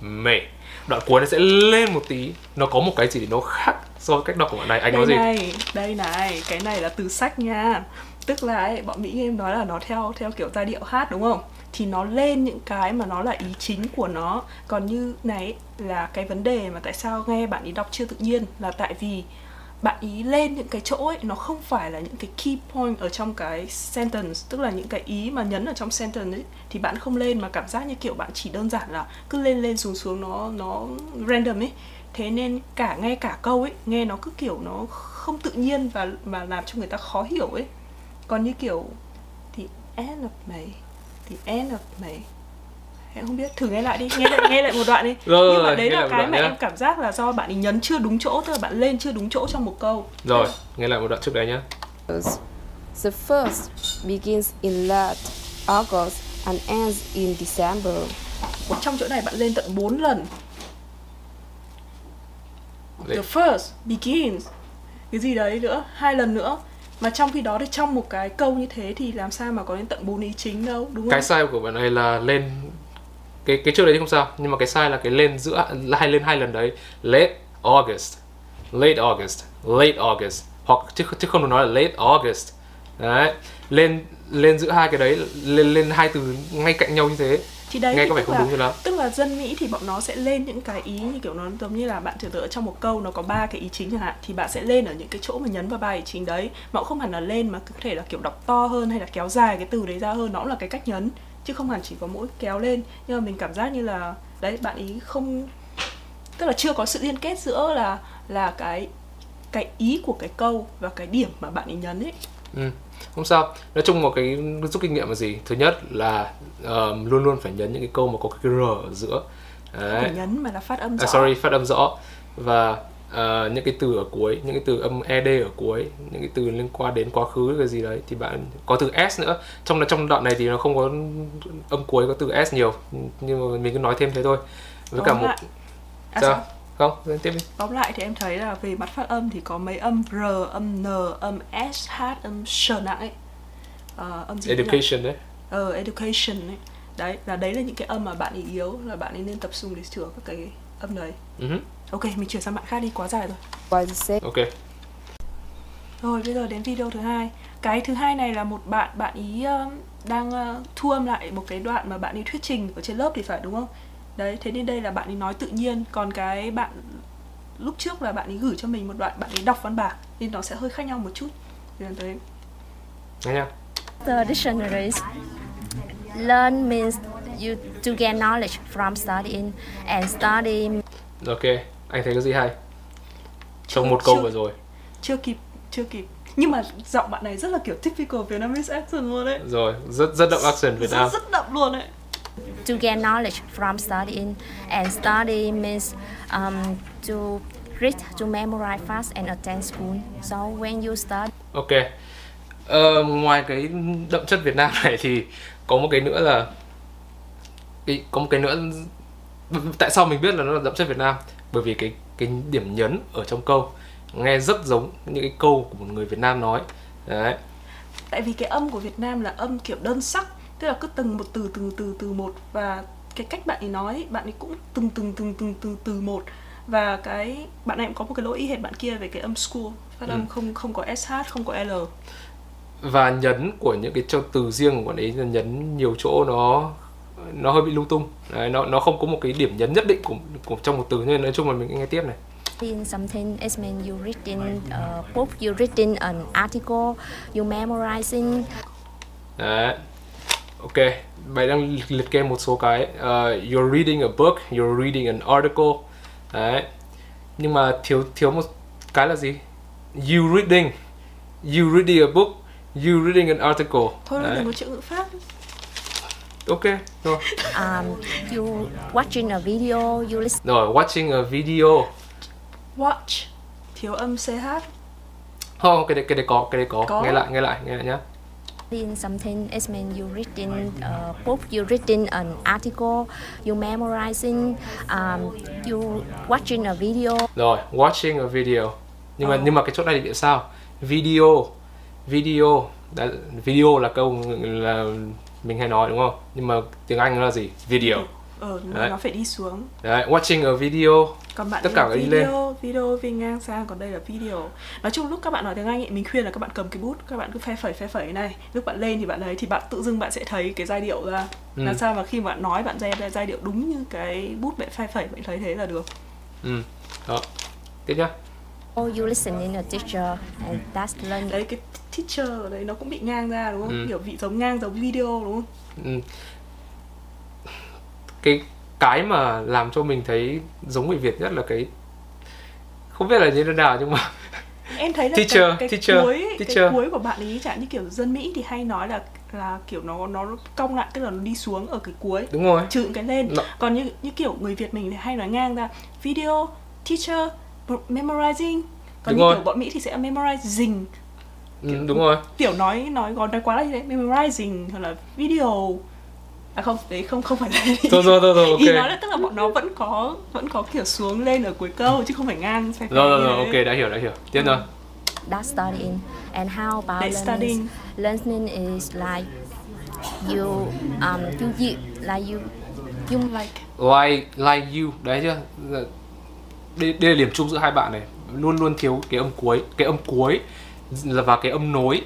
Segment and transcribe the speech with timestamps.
[0.00, 0.46] May.
[0.88, 2.32] Đoạn cuối nó sẽ lên một tí.
[2.56, 4.80] Nó có một cái gì để nó khác so với cách đọc của bạn này.
[4.80, 5.16] Anh nói đây gì?
[5.16, 7.84] này đây này cái này là từ sách nha.
[8.26, 11.10] Tức là ấy, bọn mỹ em nói là nó theo theo kiểu giai điệu hát
[11.10, 11.42] đúng không?
[11.72, 14.42] Thì nó lên những cái mà nó là ý chính của nó.
[14.68, 17.88] Còn như này ấy, là cái vấn đề mà tại sao nghe bạn ý đọc
[17.90, 19.24] chưa tự nhiên là tại vì
[19.82, 22.98] bạn ý lên những cái chỗ ấy, nó không phải là những cái key point
[22.98, 26.44] ở trong cái sentence, tức là những cái ý mà nhấn ở trong sentence ấy,
[26.70, 29.42] thì bạn không lên mà cảm giác như kiểu bạn chỉ đơn giản là cứ
[29.42, 30.86] lên lên xuống xuống nó nó
[31.28, 31.72] random ấy.
[32.12, 35.88] Thế nên cả nghe cả câu ấy, nghe nó cứ kiểu nó không tự nhiên
[35.88, 37.64] và, mà làm cho người ta khó hiểu ấy.
[38.26, 38.84] Còn như kiểu,
[39.56, 39.62] the
[39.96, 40.74] end of May,
[41.30, 42.20] the end of May
[43.16, 45.14] em không biết thử nghe lại đi nghe lại nghe lại một đoạn đi.
[45.26, 46.44] Rồi, nhưng mà đấy là cái mà nhá.
[46.44, 48.98] em cảm giác là do bạn ấy nhấn chưa đúng chỗ tức là bạn lên
[48.98, 50.06] chưa đúng chỗ trong một câu.
[50.24, 51.62] Rồi, nghe lại một đoạn trước đấy nhá.
[53.02, 53.68] The first
[54.04, 55.20] begins in late
[55.66, 57.94] August and ends in December.
[58.80, 60.24] trong chỗ này bạn lên tận 4 lần.
[63.08, 64.46] The first begins.
[65.12, 65.84] Cái gì đấy nữa?
[65.94, 66.58] Hai lần nữa.
[67.00, 69.62] Mà trong khi đó thì trong một cái câu như thế thì làm sao mà
[69.62, 71.10] có đến tận bốn ý chính đâu đúng không?
[71.10, 72.50] Cái sai của bạn này là lên
[73.46, 75.66] cái cái trước đấy thì không sao, nhưng mà cái sai là cái lên giữa
[75.92, 76.72] hai lên hai lần đấy.
[77.02, 78.18] Late August.
[78.72, 79.44] Late August.
[79.64, 80.44] Late August.
[80.64, 82.52] Hoặc chứ chứ không được nói là late August.
[82.98, 83.34] Đấy.
[83.70, 87.38] Lên lên giữa hai cái đấy lên lên hai từ ngay cạnh nhau như thế.
[87.70, 88.72] thì đấy Nghe có vẻ không là, đúng cho lắm.
[88.82, 91.42] tức là dân Mỹ thì bọn nó sẽ lên những cái ý như kiểu nó
[91.60, 93.90] giống như là bạn tưởng tượng trong một câu nó có ba cái ý chính
[93.90, 96.00] chẳng hạn thì bạn sẽ lên ở những cái chỗ mà nhấn vào ba ý
[96.04, 98.66] chính đấy mà cũng không hẳn là lên mà có thể là kiểu đọc to
[98.66, 100.88] hơn hay là kéo dài cái từ đấy ra hơn nó cũng là cái cách
[100.88, 101.10] nhấn
[101.46, 104.14] chứ không hẳn chỉ có mỗi kéo lên nhưng mà mình cảm giác như là
[104.40, 105.48] đấy bạn ý không
[106.38, 108.88] tức là chưa có sự liên kết giữa là là cái
[109.52, 112.12] cái ý của cái câu và cái điểm mà bạn ấy nhấn ấy
[112.56, 112.70] Ừ.
[113.14, 113.54] Không sao.
[113.74, 114.36] Nói chung một cái
[114.72, 115.38] rút kinh nghiệm là gì?
[115.44, 116.32] Thứ nhất là
[116.64, 119.22] ờm, luôn luôn phải nhấn những cái câu mà có cái r ở giữa.
[119.78, 120.00] Đấy.
[120.02, 121.98] phải nhấn mà là phát âm rõ À, sorry, phát âm rõ
[122.36, 122.76] và
[123.10, 126.30] ờ, những cái từ ở cuối, những cái từ âm ed ở cuối, những cái
[126.34, 129.40] từ liên quan đến quá khứ cái gì đấy thì bạn có từ s nữa.
[129.64, 130.82] Trong trong đoạn này thì nó không có
[131.70, 132.74] âm cuối có từ s nhiều,
[133.20, 134.38] nhưng mà mình cứ nói thêm thế thôi.
[134.90, 135.38] Với cả Tóm một lại-
[136.12, 136.30] à, sao?
[136.30, 136.44] sao?
[136.78, 137.38] Không, tiếp đi.
[137.56, 140.14] Tóm lại thì em thấy là về mặt phát âm thì có mấy âm R,
[140.52, 140.86] âm N,
[141.20, 141.38] âm
[141.72, 143.10] S, H, âm S nặng ấy
[143.96, 144.50] Ờ, âm gì?
[144.50, 145.14] Education đấy.
[145.50, 146.56] Ờ, education ấy
[146.96, 149.38] Đấy, là đấy là những cái âm mà bạn ấy yếu Là bạn ấy nên
[149.38, 151.58] tập trung để sửa các cái âm đấy hứ,
[151.90, 154.20] Ok, mình chuyển sang bạn khác đi, quá dài rồi.
[154.22, 154.36] Ok.
[156.02, 157.30] Rồi, bây giờ đến video thứ hai.
[157.62, 159.72] Cái thứ hai này là một bạn bạn ý uh,
[160.04, 162.96] đang uh, thu âm lại một cái đoạn mà bạn ấy thuyết trình ở trên
[162.96, 163.66] lớp thì phải đúng không?
[164.16, 165.84] Đấy thế nên đây là bạn ấy nói tự nhiên.
[165.92, 166.70] Còn cái bạn
[167.58, 169.96] lúc trước là bạn ấy gửi cho mình một đoạn bạn ấy đọc văn bản
[170.20, 171.28] nên nó sẽ hơi khác nhau một chút.
[171.78, 172.16] Nên tới
[173.24, 173.46] nghe nhá
[174.06, 174.98] The dictionaries
[176.16, 176.96] learn means
[177.40, 179.52] you to gain knowledge from studying
[179.86, 180.68] and study.
[181.26, 182.50] Ok anh thấy cái gì hay?
[183.66, 184.52] Trong một câu chưa- vừa rồi.
[185.02, 185.36] Chưa kịp
[185.70, 186.04] chưa kịp.
[186.36, 189.38] Nhưng mà giọng bạn này rất là kiểu typical Vietnamese accent luôn đấy.
[189.46, 191.02] Rồi rất rất đậm accent Việt Nam.
[191.04, 191.82] rất, rất đậm luôn đấy.
[192.68, 194.34] To gain knowledge from studying
[194.68, 195.94] and study means
[196.32, 196.54] um,
[197.08, 197.14] to
[197.80, 199.96] read to memorize fast and attend school.
[200.22, 201.68] So when you study Ok.
[202.66, 203.68] Ờ, ngoài cái
[204.10, 205.24] đậm chất Việt Nam này thì
[205.66, 206.46] có một cái nữa là
[207.86, 208.56] cái có một cái nữa
[209.78, 211.14] tại sao mình biết là nó là đậm chất Việt Nam?
[211.56, 213.70] Bởi vì cái cái điểm nhấn ở trong câu
[214.14, 216.60] nghe rất giống những cái câu của một người Việt Nam nói.
[217.06, 217.34] Đấy.
[218.10, 220.26] tại vì cái âm của Việt Nam là âm kiểu đơn sắc
[220.58, 222.84] tức là cứ từng một từ từng từ từ một và
[223.16, 226.24] cái cách bạn ấy nói bạn ấy cũng từng từng từng từng từ từ một
[226.66, 229.22] và cái bạn này cũng có một cái lỗi y hệt bạn kia về cái
[229.22, 229.62] âm school
[229.98, 230.26] phát âm Ừ.
[230.28, 231.70] không không có sh không có l
[232.82, 236.24] Và nhấn của những cái châu từ riêng của bạn ấy là nhấn nhiều chỗ
[236.26, 236.70] nó
[237.32, 238.08] nó hơi bị lung tung.
[238.30, 240.86] Đấy, nó nó không có một cái điểm nhấn nhất định của, của trong một
[240.90, 242.16] từ nên nói chung là mình nghe tiếp này.
[242.60, 246.94] in something it means you reading a book you reading an article
[247.34, 248.42] you memorizing
[249.36, 249.74] Đấy.
[250.60, 250.74] Ok,
[251.34, 252.82] bạn đang liệt kê một số cái.
[252.82, 253.02] Uh,
[253.50, 255.72] you're reading a book, you're reading an article.
[256.32, 256.62] Đấy.
[257.38, 258.42] Nhưng mà thiếu thiếu một
[258.94, 259.34] cái là gì?
[259.94, 260.70] You reading.
[261.44, 262.28] You reading a book,
[262.74, 263.80] you reading an article.
[264.06, 264.34] thôi Đấy.
[264.36, 265.06] đừng có chữ ngữ pháp
[266.48, 266.62] Ok,
[267.04, 267.16] rồi.
[267.58, 267.86] um,
[268.36, 269.78] you watching a video
[270.12, 271.86] you listen Rồi, watching a video.
[272.76, 273.26] watch
[273.74, 274.30] thiếu âm ch
[275.58, 276.84] Không, cái đấy cái đấy có, cái đấy có.
[276.88, 277.02] Có.
[277.02, 277.98] Nghe lại, nghe lại, nghe lại nhá.
[278.70, 283.04] in something it means you reading a book you reading an article
[283.46, 284.54] you memorizing
[284.88, 285.36] um,
[285.70, 288.72] you watching a video Rồi, watching a video.
[289.18, 289.40] Nhưng mà Ờ.
[289.44, 290.42] nhưng mà cái chỗ này thì bị sao?
[290.80, 291.46] Video,
[292.06, 293.06] video, đã,
[293.44, 294.84] video là câu là
[295.46, 296.18] mình hay nói đúng không?
[296.34, 296.54] Nhưng mà
[296.86, 297.50] tiếng Anh nó là gì?
[297.68, 297.98] Video.
[298.40, 298.90] ờ mà Đấy.
[298.90, 301.08] nó phải đi xuống Đấy, watching a video.
[301.34, 304.50] còn bạn Tất cả phải đi video video vì ngang sang còn đây là video
[304.82, 306.68] nói chung lúc các bạn nói tiếng anh ấy, mình khuyên là các bạn cầm
[306.68, 309.20] cái bút các bạn cứ phe phẩy phe phẩy này lúc bạn lên thì bạn
[309.20, 311.62] ấy thì bạn tự dưng bạn sẽ thấy cái giai điệu ra Ừ.
[311.64, 314.34] làm sao mà khi mà bạn nói bạn ra ra giai điệu đúng như cái
[314.40, 315.84] bút bạn phe phẩy bạn thấy thế là được
[316.44, 316.50] Ừ.
[317.08, 317.20] Đó.
[317.86, 318.08] Tiếp nhá.
[318.80, 321.58] Or you listening a teacher and that's learning đấy cái
[321.96, 323.84] teacher ở đấy nó cũng bị ngang ra đúng không Ừ.
[323.88, 325.44] kiểu vị giống ngang giống video đúng không
[325.84, 326.00] Ừ.
[328.22, 328.40] Cái
[328.78, 331.66] cái mà làm cho mình thấy giống người Việt nhất là cái
[332.88, 333.98] không biết là như thế nào nhưng mà
[334.78, 336.72] em thấy là Teacher, cái, cái teacher, cuối cái teacher.
[336.72, 339.82] cuối của bạn ấy chẳng như kiểu dân Mỹ thì hay nói là là kiểu
[339.82, 342.62] nó nó cong lại tức là nó đi xuống ở cái cuối đúng rồi.
[342.70, 345.54] trừ cái lên Nó- còn như như kiểu người Việt mình thì hay nói ngang
[345.54, 345.68] ra
[346.02, 346.48] video
[346.88, 347.28] teacher
[347.88, 348.62] memorizing.
[349.02, 349.34] Còn Đúng như rồi.
[349.34, 350.84] kiểu bọn Mỹ thì sẽ memorizing.
[351.62, 352.16] Ừ, đúng rồi.
[352.38, 353.82] kiểu nói nói còn nói quá là như thế.
[353.96, 355.78] Memorizing hoặc là video.
[356.54, 359.08] À không đấy không không phải là Thôi thôi thôi thôi ý nói là tức
[359.10, 362.26] là bọn nó vẫn có vẫn có kiểu xuống lên ở cuối câu chứ không
[362.26, 363.58] phải ngang phe Rồi rồi rồi thế.
[363.58, 364.10] ok đã hiểu đã hiểu.
[364.32, 364.56] Tiếp thôi.
[365.30, 365.98] that's studying.
[366.32, 367.66] And how about Để learning studying.
[367.96, 369.26] learning is like
[370.28, 370.66] you
[371.00, 372.40] um you, you like you.
[373.10, 373.60] You like.
[373.78, 374.90] Like like you.
[375.02, 375.36] Đấy chưa
[376.76, 378.02] đây, đây là điểm chung giữa hai bạn này.
[378.34, 380.40] Luôn luôn thiếu cái âm cuối cái âm cuối
[381.04, 382.02] là và cái âm nối.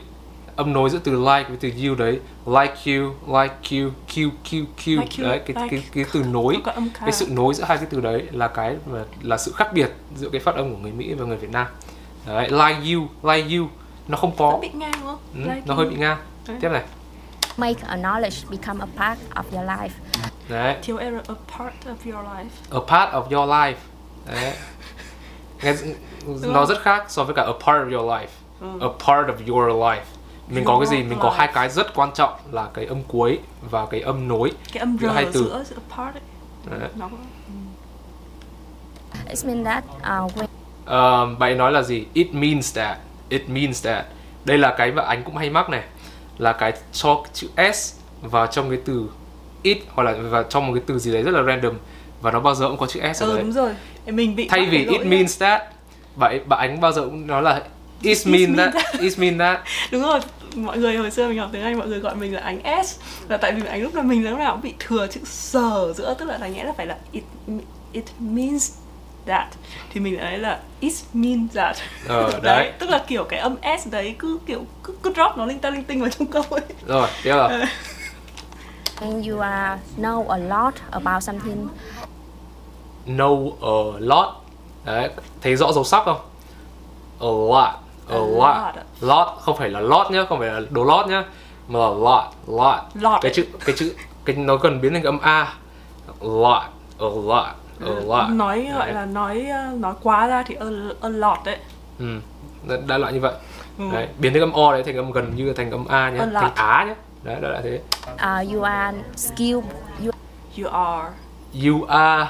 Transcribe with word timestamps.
Âm 0.56 0.72
nối 0.72 0.90
giữa 0.90 0.98
từ 1.04 1.12
like 1.12 1.44
với 1.48 1.56
từ 1.60 1.70
you 1.88 1.94
đấy. 1.94 2.20
Like 2.46 2.74
you 2.86 3.14
like 3.26 3.54
you 3.70 3.90
q 4.08 4.30
q 4.44 4.64
q 4.84 5.00
Like 5.00 5.22
đấy 5.22 5.40
cái, 5.46 5.56
like. 5.62 5.68
cái 5.70 5.82
cái 5.92 6.04
từ 6.12 6.22
nối. 6.22 6.56
cái 7.00 7.12
sự 7.12 7.26
nối 7.30 7.54
giữa 7.54 7.64
hai 7.64 7.78
cái 7.78 7.86
từ 7.90 8.00
đấy 8.00 8.26
là 8.32 8.48
cái 8.48 8.76
mà 8.86 8.98
là 9.22 9.38
sự 9.38 9.52
khác 9.52 9.72
biệt 9.72 9.90
giữa 10.16 10.28
cái 10.30 10.40
phát 10.40 10.54
âm 10.54 10.72
của 10.72 10.78
người 10.78 10.92
Mỹ 10.92 11.14
và 11.14 11.26
người 11.26 11.36
Việt 11.36 11.50
Nam. 11.50 11.66
Đấy 12.26 12.48
like 12.50 12.94
you 12.94 13.08
like 13.22 13.56
you. 13.56 13.68
Nó 14.08 14.16
không 14.16 14.30
nó 14.38 14.50
có 14.50 14.58
bị 14.62 14.70
ngang 14.74 14.92
đúng 14.92 15.06
không? 15.06 15.18
Ừ, 15.34 15.40
Like 15.40 15.62
nó 15.66 15.74
hơi 15.74 15.86
bị 15.86 15.96
ngang. 15.96 16.18
Đấy. 16.48 16.56
tiếp 16.60 16.68
này. 16.68 16.82
Make 17.56 17.82
a 17.86 17.96
knowledge 17.96 18.50
become 18.50 18.84
a 18.84 18.86
part 18.96 19.20
of 19.34 19.58
your 19.58 19.70
life. 19.70 19.90
Đấy. 20.48 20.76
Thiếu 20.82 20.96
error 20.96 21.20
a 21.28 21.34
part 21.58 21.74
of 21.86 22.12
your 22.12 22.26
life. 22.26 22.80
A 22.80 22.80
part 22.88 23.14
of 23.14 23.38
your 23.38 23.50
life 23.50 23.74
đấy. 24.26 24.52
Nghe 25.62 25.74
nó 26.42 26.66
rất 26.66 26.82
khác 26.82 27.04
so 27.08 27.24
với 27.24 27.34
cả 27.34 27.42
a 27.42 27.52
part 27.52 27.82
of 27.88 27.98
your 27.98 28.10
life. 28.10 28.26
A 28.80 28.88
part 29.06 29.28
of 29.28 29.52
your 29.54 29.76
life. 29.82 30.02
Mình 30.48 30.64
có 30.64 30.78
cái 30.78 30.86
gì 30.86 31.02
mình 31.02 31.18
có 31.18 31.28
Your 31.28 31.38
hai 31.38 31.48
life. 31.48 31.52
cái 31.52 31.68
rất 31.68 31.94
quan 31.94 32.10
trọng 32.14 32.32
là 32.52 32.68
cái 32.74 32.84
âm 32.84 33.02
cuối 33.08 33.38
và 33.70 33.86
cái 33.86 34.00
âm 34.00 34.28
nối. 34.28 34.52
Cái 34.72 34.80
âm 34.80 34.96
r 34.98 35.02
Giữa 35.02 35.08
hai 35.08 35.26
từ. 35.32 35.44
giữa 35.44 35.64
giữa 35.64 35.76
part 35.96 36.14
ấy. 36.16 36.22
Đấy. 36.80 36.88
nó 36.96 37.08
it 39.28 39.44
means 39.44 39.64
that 39.66 39.84
uh, 39.96 40.36
when 40.36 40.46
Ờ, 40.84 41.26
bạn 41.38 41.58
nói 41.58 41.72
là 41.72 41.82
gì? 41.82 42.04
It 42.12 42.34
means 42.34 42.76
that. 42.76 42.98
It 43.28 43.48
means 43.48 43.84
that. 43.86 44.04
Đây 44.44 44.58
là 44.58 44.74
cái 44.78 44.92
mà 44.92 45.02
anh 45.02 45.22
cũng 45.24 45.36
hay 45.36 45.50
mắc 45.50 45.70
này. 45.70 45.82
Là 46.38 46.52
cái 46.52 46.72
cho 46.92 47.22
chữ 47.32 47.48
s 47.74 47.94
vào 48.22 48.46
trong 48.46 48.70
cái 48.70 48.78
từ 48.84 49.08
it 49.62 49.78
hoặc 49.94 50.02
là 50.02 50.12
vào 50.12 50.42
trong 50.42 50.66
một 50.66 50.72
cái 50.74 50.82
từ 50.86 50.98
gì 50.98 51.12
đấy 51.12 51.22
rất 51.22 51.30
là 51.30 51.42
random 51.42 51.74
và 52.20 52.30
nó 52.30 52.40
bao 52.40 52.54
giờ 52.54 52.68
cũng 52.68 52.76
có 52.78 52.86
chữ 52.86 53.00
s 53.14 53.22
ở 53.22 53.26
ừ 53.26 53.32
đấy. 53.34 53.42
đúng 53.42 53.52
rồi. 53.52 53.72
Mình 54.06 54.36
bị 54.36 54.48
thay 54.48 54.66
vì 54.66 54.78
it 54.78 54.88
đấy. 55.00 55.04
means 55.04 55.40
that 55.40 55.62
bạn 56.16 56.48
bạn 56.48 56.58
anh 56.60 56.80
bao 56.80 56.92
giờ 56.92 57.02
cũng 57.02 57.26
nói 57.26 57.42
là 57.42 57.62
it 58.02 58.18
mean 58.26 58.56
mean 58.56 58.72
that 58.72 58.84
it 59.00 59.18
mean 59.18 59.38
that. 59.38 59.60
Đúng 59.92 60.02
rồi. 60.02 60.20
Mọi 60.56 60.78
người 60.78 60.96
hồi 60.96 61.10
xưa 61.10 61.28
mình 61.28 61.38
học 61.38 61.50
tiếng 61.52 61.62
Anh 61.62 61.78
mọi 61.78 61.88
người 61.88 61.98
gọi 61.98 62.14
mình 62.14 62.34
là 62.34 62.40
ánh 62.40 62.84
S. 62.84 63.00
Là 63.28 63.36
tại 63.36 63.52
vì 63.52 63.62
anh 63.68 63.82
lúc 63.82 63.94
nào 63.94 64.04
mình 64.04 64.30
lúc 64.30 64.38
nào 64.38 64.52
cũng 64.52 64.62
bị 64.62 64.74
thừa 64.78 65.06
chữ 65.06 65.20
sờ 65.24 65.92
giữa 65.96 66.14
tức 66.18 66.24
là 66.28 66.36
đáng 66.36 66.52
nhẽ 66.52 66.64
là 66.64 66.72
phải 66.76 66.86
là 66.86 66.96
it 67.12 67.24
it 67.92 68.04
means 68.18 68.72
that. 69.26 69.46
Thì 69.92 70.00
mình 70.00 70.20
lại 70.20 70.30
nói 70.30 70.38
là 70.38 70.58
it 70.80 70.92
means 71.14 71.54
that. 71.54 71.76
Ờ, 72.08 72.40
đấy. 72.42 72.72
tức 72.78 72.90
là 72.90 73.04
kiểu 73.06 73.24
cái 73.24 73.40
âm 73.40 73.56
s 73.82 73.88
đấy 73.88 74.14
cứ 74.18 74.38
kiểu 74.46 74.64
cứ, 74.84 74.94
cứ 75.02 75.12
drop 75.14 75.36
nó 75.36 75.46
linh 75.46 75.58
ta 75.58 75.70
linh 75.70 75.84
tinh 75.84 76.00
vào 76.00 76.10
trong 76.10 76.26
câu 76.26 76.42
ấy. 76.50 76.60
Rồi 76.86 77.08
tiếp 77.22 77.30
Ờ. 77.30 77.48
rồi 77.58 77.66
When 79.00 79.30
you 79.32 79.40
are 79.40 79.78
know 79.98 80.28
a 80.28 80.36
lot 80.38 80.74
about 80.90 81.22
something, 81.22 81.68
know 83.16 83.52
a 83.62 83.98
lot 84.00 84.28
đấy 84.84 85.10
thấy 85.42 85.56
rõ 85.56 85.72
dấu 85.72 85.84
sắc 85.84 86.04
không 86.04 86.18
a 87.20 87.26
lot 87.26 87.70
a 88.08 88.14
A 88.14 88.18
lot 88.18 88.74
lot. 88.76 88.84
lot 89.00 89.26
không 89.40 89.56
phải 89.56 89.68
là 89.70 89.80
lot 89.80 90.10
nhá 90.10 90.24
không 90.28 90.38
phải 90.38 90.48
là 90.48 90.60
đồ 90.70 90.84
lót 90.84 91.06
nhá 91.06 91.24
mà 91.68 91.78
là 91.78 91.88
lot 91.88 92.24
lot 92.46 92.78
Lot 92.94 93.18
cái 93.22 93.32
chữ 93.34 93.44
cái 93.64 93.74
chữ 93.78 93.94
cái 94.24 94.36
nó 94.36 94.56
cần 94.56 94.80
biến 94.80 94.92
thành 94.94 95.02
âm 95.02 95.18
a 95.18 95.54
lot 96.20 96.62
a 96.98 97.06
lot 97.26 97.44
a 97.80 97.86
lot 98.06 98.30
nói 98.30 98.68
gọi 98.74 98.86
Đấy. 98.86 98.94
là 98.94 99.04
nói 99.06 99.46
ờ, 99.52 99.72
nói 99.78 99.94
quá 100.02 100.26
ra 100.26 100.42
thì 100.46 100.54
a, 100.54 100.66
a 101.00 101.08
lot 101.08 101.38
đấy 101.44 101.56
ừ. 101.98 102.04
đại- 102.68 102.78
đại 102.86 102.98
loại 102.98 103.12
như 103.12 103.20
vậy 103.20 103.32
Ừ. 103.78 103.84
đấy 103.92 104.08
biến 104.18 104.32
thành 104.32 104.42
âm 104.42 104.52
o 104.52 104.72
đấy 104.72 104.82
thành 104.82 104.96
âm 104.96 105.10
gần 105.12 105.32
như 105.36 105.52
thành 105.52 105.70
âm 105.70 105.86
a 105.88 106.10
nhé 106.10 106.18
A 106.18 106.26
lot. 106.26 106.40
thành 106.40 106.52
á 106.54 106.84
nhé 106.84 106.94
đấy 107.22 107.36
đại 107.40 107.50
loại 107.50 107.62
thế 107.62 107.80
uh, 108.12 108.52
you 108.54 108.62
are 108.62 108.98
skilled. 109.16 109.64
You 110.04 110.10
you 110.58 110.70
are 110.70 111.08
you 111.64 111.84
are 111.88 112.28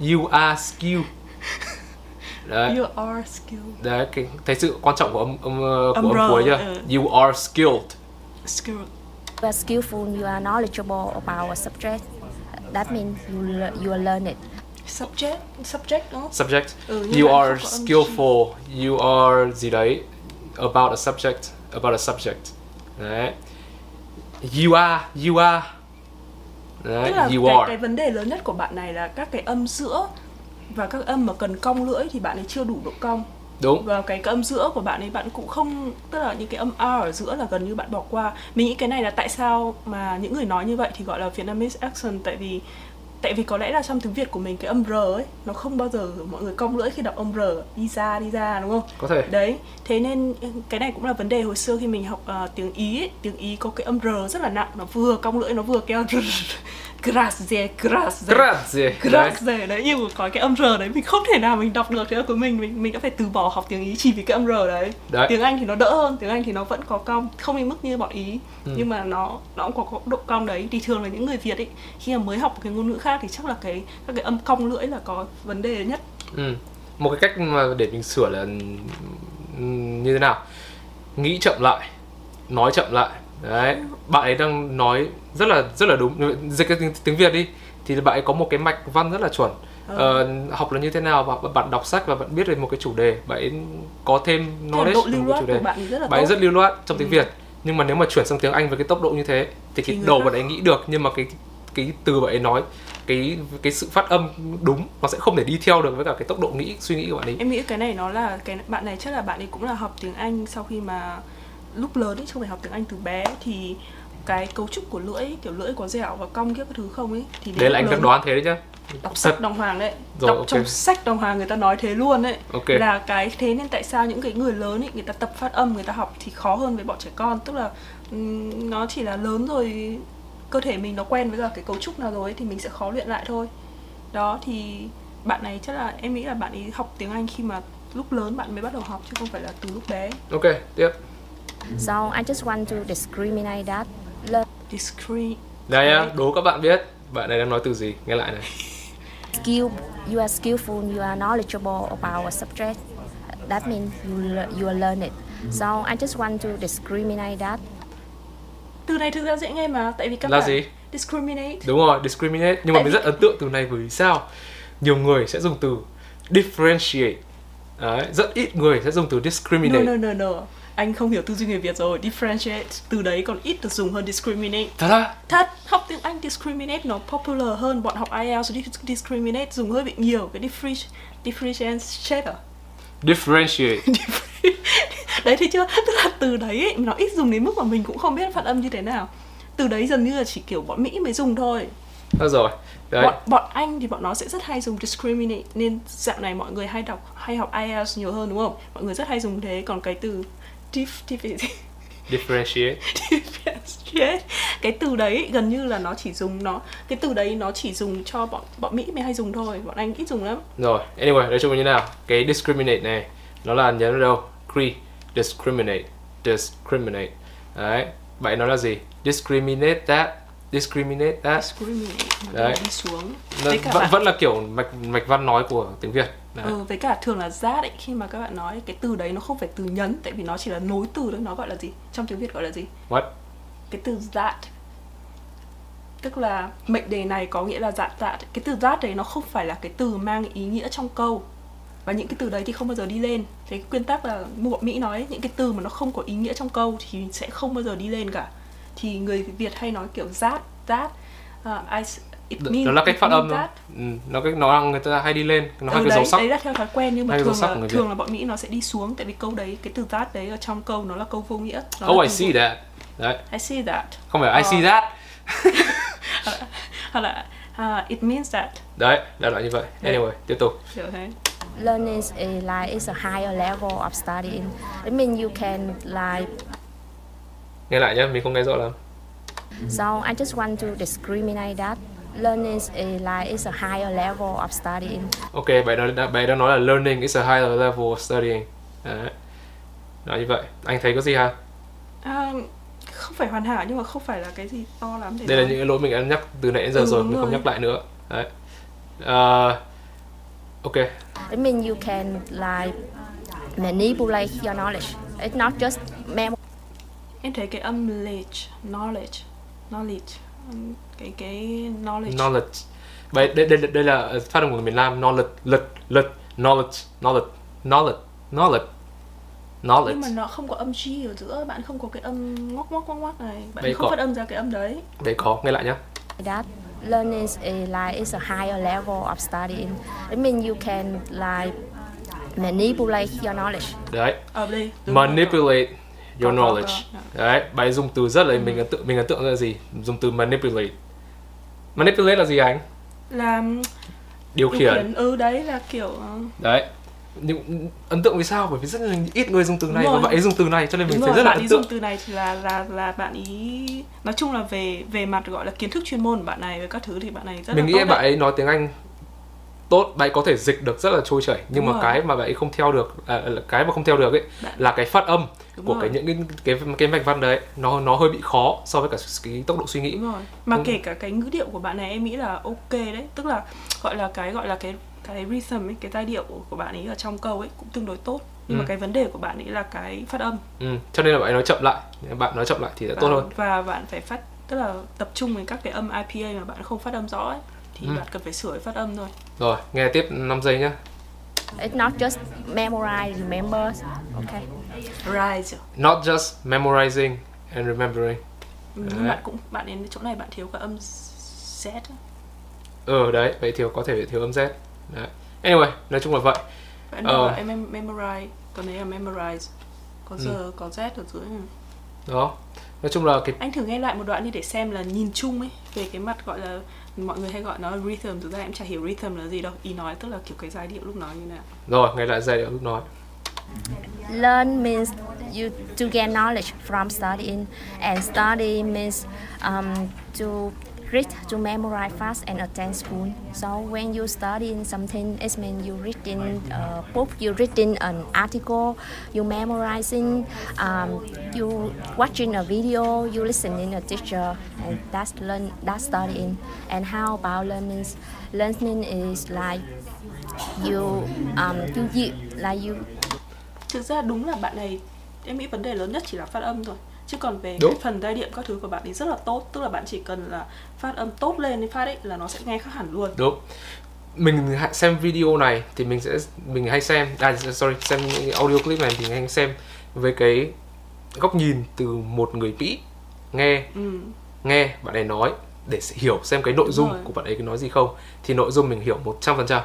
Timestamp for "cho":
208.04-208.26, 350.66-350.78, 380.92-381.02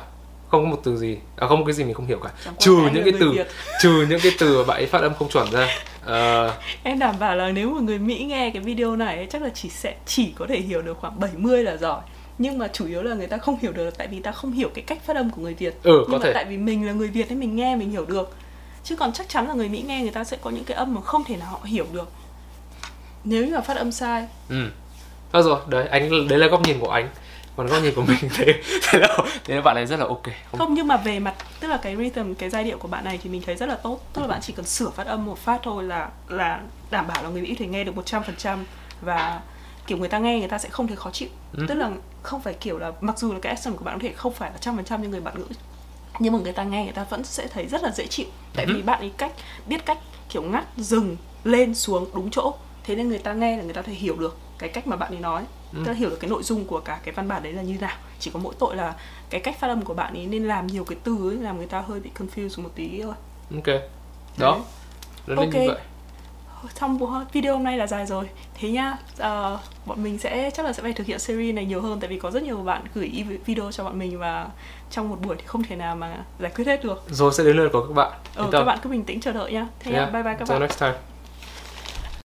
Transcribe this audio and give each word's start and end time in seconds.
không 0.49 0.63
có 0.63 0.69
một 0.69 0.81
từ 0.83 0.97
gì 0.97 1.17
à 1.35 1.47
không 1.47 1.59
có 1.59 1.65
cái 1.65 1.73
gì 1.73 1.83
mình 1.83 1.93
không 1.93 2.05
hiểu 2.05 2.19
cả 2.23 2.29
Chẳng 2.45 2.53
trừ 2.59 2.77
anh 2.83 2.93
những 2.93 3.03
cái 3.03 3.13
từ 3.19 3.31
Việt. 3.31 3.47
trừ 3.81 4.05
những 4.09 4.19
cái 4.23 4.31
từ 4.39 4.57
mà 4.57 4.63
bạn 4.63 4.77
ấy 4.77 4.85
phát 4.85 5.01
âm 5.01 5.13
không 5.15 5.29
chuẩn 5.29 5.51
ra 5.51 5.67
Ờ, 6.05 6.53
em 6.83 6.99
đảm 6.99 7.15
bảo 7.19 7.35
là 7.35 7.49
nếu 7.51 7.69
mà 7.73 7.81
người 7.81 7.99
Mỹ 7.99 8.23
nghe 8.23 8.49
cái 8.53 8.63
video 8.63 8.95
này 8.95 9.17
ấy, 9.17 9.27
chắc 9.29 9.41
là 9.41 9.49
chỉ 9.53 9.69
sẽ 9.69 9.95
chỉ 10.05 10.33
có 10.37 10.45
thể 10.49 10.59
hiểu 10.59 10.81
được 10.81 10.97
khoảng 10.97 11.19
70 11.19 11.63
là 11.63 11.77
giỏi. 11.77 12.01
Nhưng 12.37 12.57
mà 12.57 12.67
chủ 12.67 12.85
yếu 12.87 13.03
là 13.03 13.15
người 13.15 13.27
ta 13.27 13.37
không 13.37 13.57
hiểu 13.61 13.71
được 13.71 13.97
tại 13.97 14.07
vì 14.07 14.19
ta 14.19 14.31
không 14.31 14.51
hiểu 14.51 14.69
cái 14.73 14.83
cách 14.87 15.03
phát 15.05 15.15
âm 15.15 15.29
của 15.29 15.41
người 15.41 15.53
Việt. 15.53 15.83
Ừ, 15.83 15.91
có 15.99 16.05
nhưng 16.09 16.19
mà 16.19 16.25
thể. 16.25 16.33
tại 16.33 16.45
vì 16.45 16.57
mình 16.57 16.87
là 16.87 16.93
người 16.93 17.07
Việt 17.07 17.25
nên 17.29 17.39
mình 17.39 17.55
nghe 17.55 17.75
mình 17.75 17.91
hiểu 17.91 18.05
được. 18.05 18.35
Chứ 18.83 18.95
còn 18.95 19.13
chắc 19.13 19.29
chắn 19.29 19.47
là 19.47 19.53
người 19.53 19.69
Mỹ 19.69 19.83
nghe 19.87 20.01
người 20.01 20.11
ta 20.11 20.23
sẽ 20.23 20.37
có 20.41 20.49
những 20.49 20.63
cái 20.63 20.77
âm 20.77 20.93
mà 20.93 21.01
không 21.01 21.23
thể 21.23 21.37
nào 21.37 21.47
họ 21.51 21.59
hiểu 21.63 21.85
được. 21.93 22.09
Nếu 23.23 23.45
như 23.45 23.53
mà 23.55 23.61
phát 23.61 23.77
âm 23.77 23.91
sai. 23.91 24.27
Ừ. 24.49 24.69
Thôi 25.33 25.43
rồi 25.43 25.59
đấy 25.67 25.87
anh 25.87 26.27
đấy 26.27 26.39
là 26.39 26.47
góc 26.47 26.61
nhìn 26.67 26.79
của 26.79 26.89
anh 26.91 27.09
còn 27.55 27.67
góc 27.67 27.83
nhìn 27.83 27.93
của 27.95 28.01
mình 28.01 28.17
thế 28.35 28.45
thế 28.89 28.99
là 28.99 29.17
thế 29.43 29.55
là 29.55 29.61
bạn 29.61 29.75
ấy 29.75 29.85
rất 29.85 29.99
là 29.99 30.05
ok. 30.05 30.23
Không 30.51 30.59
không 30.59 30.73
nhưng 30.73 30.87
mà 30.87 30.97
về 30.97 31.19
mặt 31.19 31.33
tức 31.59 31.67
là 31.67 31.77
cái 31.77 31.95
rhythm 31.95 32.33
cái 32.33 32.49
giai 32.49 32.63
điệu 32.63 32.77
của 32.77 32.87
bạn 32.87 33.03
này 33.03 33.19
thì 33.23 33.29
mình 33.29 33.41
thấy 33.45 33.55
rất 33.55 33.65
là 33.69 33.75
tốt. 33.75 33.99
Tức 34.13 34.21
là 34.21 34.27
bạn 34.27 34.39
chỉ 34.41 34.53
cần 34.53 34.65
sửa 34.65 34.89
phát 34.89 35.07
âm 35.07 35.25
một 35.25 35.37
phát 35.37 35.59
thôi 35.63 35.83
là 35.83 36.09
là 36.27 36.61
đảm 36.91 37.07
bảo 37.07 37.23
là 37.23 37.29
người 37.29 37.41
Mỹ 37.41 37.55
thể 37.59 37.67
nghe 37.67 37.83
được 37.83 37.93
100% 37.95 38.57
và 39.01 39.41
kiểu 39.87 39.97
người 39.97 40.09
ta 40.09 40.19
nghe 40.19 40.39
người 40.39 40.47
ta 40.47 40.57
sẽ 40.57 40.69
không 40.69 40.87
thấy 40.87 40.97
khó 40.97 41.09
chịu. 41.11 41.29
Ừ. 41.57 41.65
tức 41.67 41.75
là 41.75 41.91
không 42.23 42.41
phải 42.41 42.53
kiểu 42.53 42.77
là 42.79 42.91
mặc 43.01 43.19
dù 43.19 43.33
là 43.33 43.39
cái 43.41 43.49
accent 43.49 43.77
của 43.77 43.83
bạn 43.85 43.99
có 43.99 44.03
thể 44.07 44.13
không 44.13 44.33
phải 44.33 44.51
là 44.51 44.57
trăm 44.57 44.75
phần 44.75 44.85
trăm 44.85 45.01
như 45.01 45.07
người 45.09 45.19
bạn 45.21 45.39
ngữ 45.39 45.45
nhưng 46.19 46.33
mà 46.33 46.39
người 46.39 46.53
ta 46.53 46.63
nghe 46.63 46.83
người 46.83 46.93
ta 46.93 47.03
vẫn 47.03 47.23
sẽ 47.23 47.47
thấy 47.47 47.67
rất 47.67 47.83
là 47.83 47.91
dễ 47.91 48.07
chịu. 48.07 48.25
Tại 48.55 48.65
vì 48.65 48.73
Ừ. 48.73 48.81
bạn 48.85 48.99
ấy 48.99 49.11
cách 49.17 49.31
biết 49.65 49.85
cách 49.85 49.97
kiểu 50.29 50.41
ngắt 50.43 50.65
dừng 50.77 51.17
lên 51.43 51.75
xuống 51.75 52.07
đúng 52.13 52.31
chỗ. 52.31 52.53
Thế 52.83 52.95
nên 52.95 53.09
người 53.09 53.17
ta 53.17 53.33
nghe 53.33 53.57
là 53.57 53.63
người 53.63 53.73
ta 53.73 53.81
thể 53.81 53.93
hiểu 53.93 54.15
được 54.15 54.37
cái 54.57 54.69
cách 54.69 54.87
mà 54.87 54.95
bạn 54.95 55.13
ấy 55.13 55.19
nói 55.19 55.43
Ừ. 55.73 55.81
tức 55.85 55.91
là 55.91 55.93
hiểu 55.93 56.09
được 56.09 56.17
cái 56.19 56.29
nội 56.29 56.43
dung 56.43 56.65
của 56.65 56.79
cả 56.79 56.99
cái 57.03 57.13
văn 57.13 57.27
bản 57.27 57.43
đấy 57.43 57.53
là 57.53 57.61
như 57.61 57.77
nào. 57.81 57.97
Chỉ 58.19 58.31
có 58.33 58.39
mỗi 58.43 58.53
tội 58.59 58.75
là 58.75 58.95
cái 59.29 59.41
cách 59.41 59.59
phát 59.59 59.67
âm 59.67 59.81
của 59.81 59.93
bạn 59.93 60.13
ấy 60.13 60.25
nên 60.25 60.47
làm 60.47 60.67
nhiều 60.67 60.83
cái 60.83 60.97
từ 61.03 61.29
ấy 61.29 61.37
làm 61.37 61.57
người 61.57 61.67
ta 61.67 61.81
hơi 61.81 61.99
bị 61.99 62.09
confused 62.19 62.63
một 62.63 62.69
tí 62.75 63.01
thôi. 63.01 63.13
Ok. 63.55 63.81
Đó. 64.37 64.59
Nên 65.27 65.37
Ok. 65.37 65.53
như 65.53 65.67
vậy. 65.67 65.77
Trong 66.79 66.99
video 67.33 67.53
hôm 67.53 67.63
nay 67.63 67.77
là 67.77 67.87
dài 67.87 68.05
rồi. 68.05 68.29
Thế 68.53 68.69
nhá 68.71 68.97
uh, 69.13 69.59
bọn 69.85 70.03
mình 70.03 70.17
sẽ 70.17 70.51
chắc 70.53 70.65
là 70.65 70.73
sẽ 70.73 70.83
phải 70.83 70.93
thực 70.93 71.07
hiện 71.07 71.19
series 71.19 71.55
này 71.55 71.65
nhiều 71.65 71.81
hơn 71.81 71.99
tại 71.99 72.09
vì 72.09 72.19
có 72.19 72.31
rất 72.31 72.43
nhiều 72.43 72.57
bạn 72.57 72.81
gửi 72.93 73.25
video 73.45 73.71
cho 73.71 73.83
bọn 73.83 73.99
mình 73.99 74.19
và 74.19 74.47
trong 74.91 75.09
một 75.09 75.17
buổi 75.21 75.35
thì 75.35 75.43
không 75.45 75.63
thể 75.63 75.75
nào 75.75 75.95
mà 75.95 76.23
giải 76.39 76.51
quyết 76.55 76.67
hết 76.67 76.83
được. 76.83 77.03
Rồi 77.09 77.33
sẽ 77.33 77.43
đến 77.43 77.57
lượt 77.57 77.69
của 77.73 77.87
các 77.87 77.93
bạn. 77.93 78.11
Ừ, 78.35 78.45
các 78.51 78.63
bạn 78.63 78.79
cứ 78.81 78.89
bình 78.89 79.03
tĩnh 79.03 79.19
chờ 79.19 79.31
đợi 79.31 79.51
nhá. 79.51 79.67
Thế 79.79 79.91
yeah. 79.91 80.07
nhá 80.07 80.11
bye 80.13 80.23
bye 80.23 80.33
các 80.33 80.39
Until 80.39 80.53
bạn. 80.53 80.61
next 80.61 80.79
time 80.79 81.10